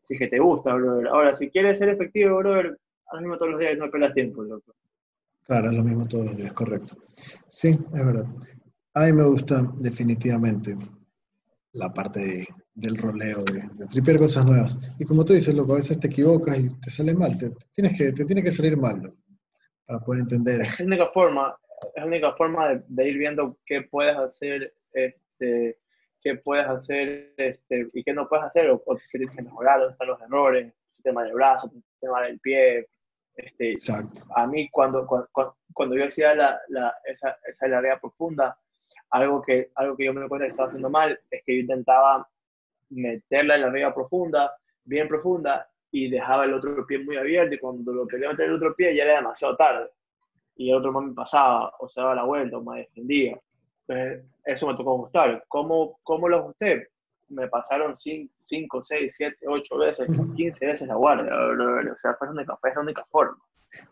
si 0.00 0.14
es 0.14 0.20
que 0.20 0.28
te 0.28 0.38
gusta, 0.38 0.74
brother. 0.74 1.08
Ahora, 1.08 1.34
si 1.34 1.50
quieres 1.50 1.78
ser 1.78 1.90
efectivo, 1.90 2.38
brother, 2.38 2.78
lo 3.12 3.20
mismo 3.20 3.36
todos 3.36 3.52
los 3.52 3.60
días 3.60 3.76
no 3.76 3.90
pierdas 3.90 4.14
tiempo, 4.14 4.42
loco. 4.42 4.74
Claro, 5.44 5.70
es 5.70 5.76
lo 5.76 5.84
mismo 5.84 6.06
todos 6.06 6.26
los 6.26 6.36
días, 6.36 6.52
correcto. 6.52 6.96
Sí, 7.46 7.68
es 7.68 8.06
verdad. 8.06 8.26
A 8.94 9.04
mí 9.04 9.12
me 9.12 9.24
gusta 9.24 9.62
definitivamente 9.76 10.76
la 11.72 11.92
parte 11.92 12.46
del 12.76 12.96
roleo, 12.98 13.42
de, 13.42 13.62
de, 13.74 13.86
tripear 13.86 14.18
cosas 14.18 14.44
nuevas. 14.44 14.78
Y 14.98 15.04
como 15.06 15.24
tú 15.24 15.32
dices, 15.32 15.54
loco, 15.54 15.72
a 15.72 15.76
veces 15.76 15.98
te 15.98 16.08
equivocas 16.08 16.58
y 16.58 16.68
te 16.80 16.90
sale 16.90 17.14
mal, 17.14 17.36
te, 17.38 17.50
tienes 17.74 17.96
que, 17.96 18.12
te 18.12 18.24
tiene 18.24 18.42
que 18.42 18.52
salir 18.52 18.76
mal 18.76 19.12
para 19.86 20.00
poder 20.00 20.22
entender. 20.22 20.60
Es 20.60 20.78
la 20.80 20.84
única 20.84 21.06
forma, 21.06 21.56
es 21.94 22.02
la 22.02 22.06
única 22.06 22.32
forma 22.34 22.82
de, 22.86 23.08
ir 23.08 23.16
viendo 23.16 23.56
qué 23.64 23.82
puedes 23.82 24.16
hacer, 24.16 24.74
este, 24.92 25.78
qué 26.20 26.36
puedes 26.36 26.66
hacer 26.66 27.32
este, 27.38 27.88
y 27.94 28.04
qué 28.04 28.12
no 28.12 28.28
puedes 28.28 28.44
hacer, 28.44 28.70
o, 28.70 28.82
qué 29.10 29.18
tienes 29.18 29.34
que 29.34 29.42
mejorar, 29.42 29.78
dónde 29.78 29.92
están 29.92 30.08
los 30.08 30.20
errores, 30.20 30.66
el 30.66 30.72
sistema 30.92 31.24
del 31.24 31.32
brazo, 31.32 31.70
el 31.74 31.82
sistema 31.82 32.22
del 32.22 32.38
pie. 32.40 32.86
Este, 33.36 33.72
Exacto. 33.72 34.20
A 34.34 34.46
mí, 34.46 34.68
cuando, 34.70 35.06
cuando, 35.06 35.56
cuando 35.72 35.96
yo 35.96 36.06
hacía 36.06 36.34
la, 36.34 36.60
la, 36.68 36.94
esa, 37.06 37.36
esa 37.46 37.66
área 37.78 37.98
profunda, 37.98 38.58
algo 39.10 39.40
que, 39.40 39.70
algo 39.76 39.96
que 39.96 40.04
yo 40.04 40.12
me 40.12 40.20
di 40.20 40.28
cuenta 40.28 40.46
que 40.46 40.50
estaba 40.50 40.68
haciendo 40.68 40.90
mal 40.90 41.18
es 41.30 41.42
que 41.44 41.54
yo 41.54 41.60
intentaba 41.60 42.28
meterla 42.90 43.56
en 43.56 43.62
la 43.62 43.70
riga 43.70 43.94
profunda, 43.94 44.52
bien 44.84 45.08
profunda, 45.08 45.68
y 45.90 46.10
dejaba 46.10 46.44
el 46.44 46.54
otro 46.54 46.86
pie 46.86 46.98
muy 46.98 47.16
abierto, 47.16 47.54
y 47.54 47.58
cuando 47.58 47.92
lo 47.92 48.06
quería 48.06 48.30
meter 48.30 48.46
el 48.46 48.54
otro 48.54 48.74
pie 48.74 48.94
ya 48.94 49.04
era 49.04 49.16
demasiado 49.16 49.56
tarde. 49.56 49.90
Y 50.56 50.70
el 50.70 50.76
otro 50.76 50.92
me 50.92 51.14
pasaba, 51.14 51.72
o 51.78 51.88
se 51.88 52.00
daba 52.00 52.14
la 52.14 52.24
vuelta, 52.24 52.58
o 52.58 52.62
me 52.62 52.80
defendía. 52.80 53.38
Entonces, 53.86 54.24
eso 54.44 54.66
me 54.66 54.76
tocó 54.76 54.94
ajustar. 54.94 55.44
¿Cómo, 55.48 55.98
cómo 56.02 56.28
lo 56.28 56.38
ajusté? 56.38 56.88
Me 57.28 57.48
pasaron 57.48 57.94
5, 57.94 58.82
6, 58.82 59.14
7, 59.16 59.36
8 59.46 59.78
veces, 59.78 60.08
15 60.36 60.66
veces 60.66 60.88
la 60.88 60.94
guardia. 60.94 61.32
O 61.34 61.98
sea, 61.98 62.14
fue 62.14 62.28
la 62.28 62.32
única, 62.32 62.56
fue 62.56 62.74
la 62.74 62.80
única 62.80 63.04
forma 63.10 63.38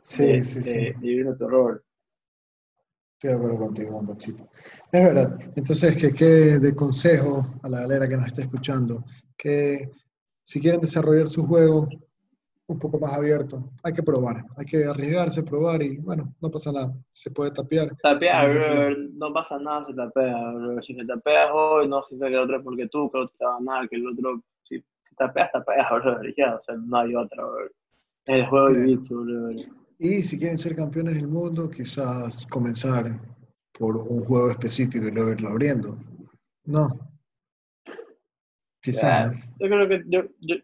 sí, 0.00 0.26
de, 0.26 0.44
sí, 0.44 0.62
sí. 0.62 0.78
de 0.78 0.92
vivir 0.98 1.26
nuestro 1.26 1.48
error. 1.48 1.84
Estoy 3.24 3.38
de 3.38 3.46
acuerdo 3.46 3.64
contigo, 3.66 4.02
Bachito. 4.02 4.50
Es 4.92 5.02
verdad. 5.02 5.38
Entonces, 5.56 5.96
que 5.96 6.12
quede 6.12 6.58
de 6.58 6.74
consejo 6.74 7.46
a 7.62 7.70
la 7.70 7.80
galera 7.80 8.06
que 8.06 8.18
nos 8.18 8.26
está 8.26 8.42
escuchando, 8.42 9.02
que 9.34 9.88
si 10.44 10.60
quieren 10.60 10.82
desarrollar 10.82 11.26
su 11.28 11.46
juego 11.46 11.88
un 12.66 12.78
poco 12.78 12.98
más 12.98 13.14
abierto, 13.14 13.72
hay 13.82 13.94
que 13.94 14.02
probar, 14.02 14.44
hay 14.58 14.66
que 14.66 14.84
arriesgarse, 14.84 15.42
probar 15.42 15.82
y 15.82 15.96
bueno, 15.96 16.34
no 16.38 16.50
pasa 16.50 16.70
nada, 16.70 16.92
se 17.12 17.30
puede 17.30 17.50
tapear. 17.50 17.96
Tapear, 18.02 18.94
no 19.14 19.32
pasa 19.32 19.58
nada, 19.58 19.86
se 19.86 19.94
tapea, 19.94 20.52
bro. 20.52 20.82
Si 20.82 20.94
se 20.94 21.06
tapeas 21.06 21.48
hoy, 21.50 21.88
no 21.88 22.02
significa 22.02 22.28
que 22.28 22.34
el 22.34 22.42
otro 22.42 22.56
es 22.58 22.62
porque 22.62 22.88
tú, 22.88 23.10
que 23.10 23.16
el 23.16 23.24
otro 23.24 23.36
te 23.38 23.44
va 23.46 23.58
mal, 23.58 23.88
que 23.88 23.96
el 23.96 24.06
otro, 24.06 24.42
si, 24.62 24.84
si 25.00 25.14
tapeas, 25.16 25.50
tapeas, 25.50 25.88
bro, 25.90 26.20
ya, 26.36 26.56
o 26.56 26.60
sea, 26.60 26.74
no 26.76 26.98
hay 26.98 27.14
otra, 27.14 27.42
bro. 27.42 27.70
El 28.26 28.44
juego 28.44 28.68
de 28.68 28.84
bicho, 28.84 29.14
bro. 29.16 29.48
Y 30.04 30.22
si 30.22 30.38
quieren 30.38 30.58
ser 30.58 30.76
campeones 30.76 31.14
del 31.14 31.28
mundo, 31.28 31.70
quizás 31.70 32.46
comenzar 32.48 33.18
por 33.72 33.96
un 33.96 34.22
juego 34.22 34.50
específico 34.50 35.08
y 35.08 35.10
luego 35.10 35.32
irlo 35.32 35.48
abriendo. 35.48 35.98
No. 36.66 36.90
Quizás. 38.82 39.32
Yo 39.58 39.66
creo 39.66 39.88
que 39.88 40.04
yo, 40.06 40.24
yo, 40.40 40.56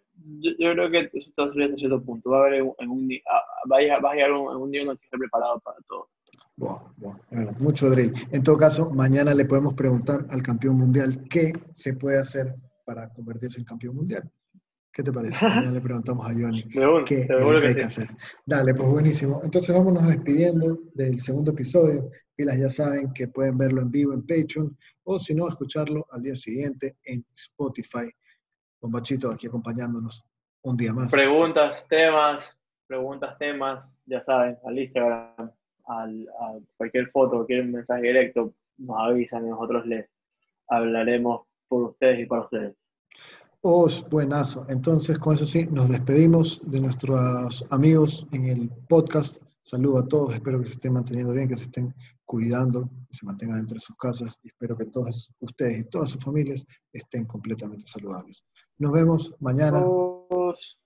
yo, 0.58 0.72
creo 0.74 0.90
que 0.90 1.10
eso 1.14 1.30
está 1.30 1.48
subiendo 1.48 1.74
a 1.74 1.78
cierto 1.78 2.04
punto. 2.04 2.28
Va 2.28 2.36
a 2.36 2.46
haber 2.48 2.70
en 2.80 2.90
un 2.90 3.08
día, 3.08 3.22
ah, 3.30 3.42
va 3.72 3.78
a, 3.78 4.12
llegar 4.12 4.30
un, 4.30 4.54
un 4.56 4.70
día 4.70 4.82
uno 4.82 4.94
que 4.98 5.04
esté 5.06 5.16
preparado 5.16 5.58
para 5.60 5.78
todo. 5.88 6.10
Bueno, 6.56 6.92
bueno, 7.30 7.52
mucho 7.60 7.88
drill. 7.88 8.12
En 8.32 8.42
todo 8.42 8.58
caso, 8.58 8.90
mañana 8.90 9.32
le 9.32 9.46
podemos 9.46 9.72
preguntar 9.72 10.26
al 10.28 10.42
campeón 10.42 10.76
mundial 10.76 11.24
qué 11.30 11.54
se 11.72 11.94
puede 11.94 12.18
hacer 12.18 12.56
para 12.84 13.08
convertirse 13.14 13.58
en 13.58 13.64
campeón 13.64 13.96
mundial. 13.96 14.30
¿Qué 14.92 15.02
te 15.02 15.12
parece? 15.12 15.36
Ya 15.64 15.70
le 15.70 15.80
preguntamos 15.80 16.26
a 16.26 16.32
Johnny 16.32 16.64
qué, 16.68 17.26
hay 17.64 17.74
que 17.74 17.82
hacer. 17.82 18.08
Dale, 18.44 18.74
pues 18.74 18.88
buenísimo. 18.88 19.40
Entonces 19.44 19.74
vámonos 19.74 20.06
despidiendo 20.06 20.78
del 20.94 21.18
segundo 21.18 21.52
episodio. 21.52 22.10
Pilas 22.34 22.58
ya 22.58 22.68
saben 22.68 23.12
que 23.12 23.28
pueden 23.28 23.56
verlo 23.56 23.82
en 23.82 23.90
vivo 23.90 24.12
en 24.12 24.26
Patreon 24.26 24.76
o 25.04 25.18
si 25.18 25.34
no, 25.34 25.48
escucharlo 25.48 26.06
al 26.10 26.22
día 26.22 26.34
siguiente 26.34 26.96
en 27.04 27.24
Spotify. 27.34 28.10
Con 28.78 28.90
Bachito 28.90 29.30
aquí 29.30 29.46
acompañándonos 29.46 30.24
un 30.62 30.76
día 30.76 30.92
más. 30.92 31.10
Preguntas, 31.10 31.84
temas, 31.88 32.56
preguntas, 32.86 33.38
temas, 33.38 33.86
ya 34.06 34.22
saben, 34.22 34.56
al 34.64 34.78
Instagram, 34.78 35.52
al, 35.86 36.28
a 36.40 36.58
cualquier 36.76 37.10
foto, 37.10 37.36
cualquier 37.36 37.64
mensaje 37.66 38.02
directo, 38.02 38.54
nos 38.78 38.96
avisan 38.98 39.46
y 39.46 39.50
nosotros 39.50 39.86
les 39.86 40.08
hablaremos 40.68 41.42
por 41.68 41.90
ustedes 41.90 42.20
y 42.20 42.26
para 42.26 42.42
ustedes. 42.42 42.79
Os 43.62 44.08
buenazo. 44.08 44.64
Entonces, 44.70 45.18
con 45.18 45.34
eso 45.34 45.44
sí, 45.44 45.66
nos 45.70 45.90
despedimos 45.90 46.62
de 46.64 46.80
nuestros 46.80 47.62
amigos 47.68 48.26
en 48.32 48.46
el 48.46 48.70
podcast. 48.88 49.36
Saludo 49.62 49.98
a 49.98 50.08
todos, 50.08 50.32
espero 50.32 50.60
que 50.60 50.66
se 50.66 50.72
estén 50.72 50.94
manteniendo 50.94 51.34
bien, 51.34 51.46
que 51.46 51.58
se 51.58 51.64
estén 51.64 51.94
cuidando, 52.24 52.88
que 53.10 53.18
se 53.18 53.26
mantengan 53.26 53.58
entre 53.58 53.78
sus 53.78 53.94
casas 53.96 54.38
y 54.42 54.48
espero 54.48 54.78
que 54.78 54.86
todos 54.86 55.30
ustedes 55.40 55.80
y 55.80 55.84
todas 55.84 56.08
sus 56.08 56.24
familias 56.24 56.66
estén 56.94 57.26
completamente 57.26 57.86
saludables. 57.86 58.42
Nos 58.78 58.92
vemos 58.92 59.34
mañana. 59.40 59.84
Os. 59.84 60.78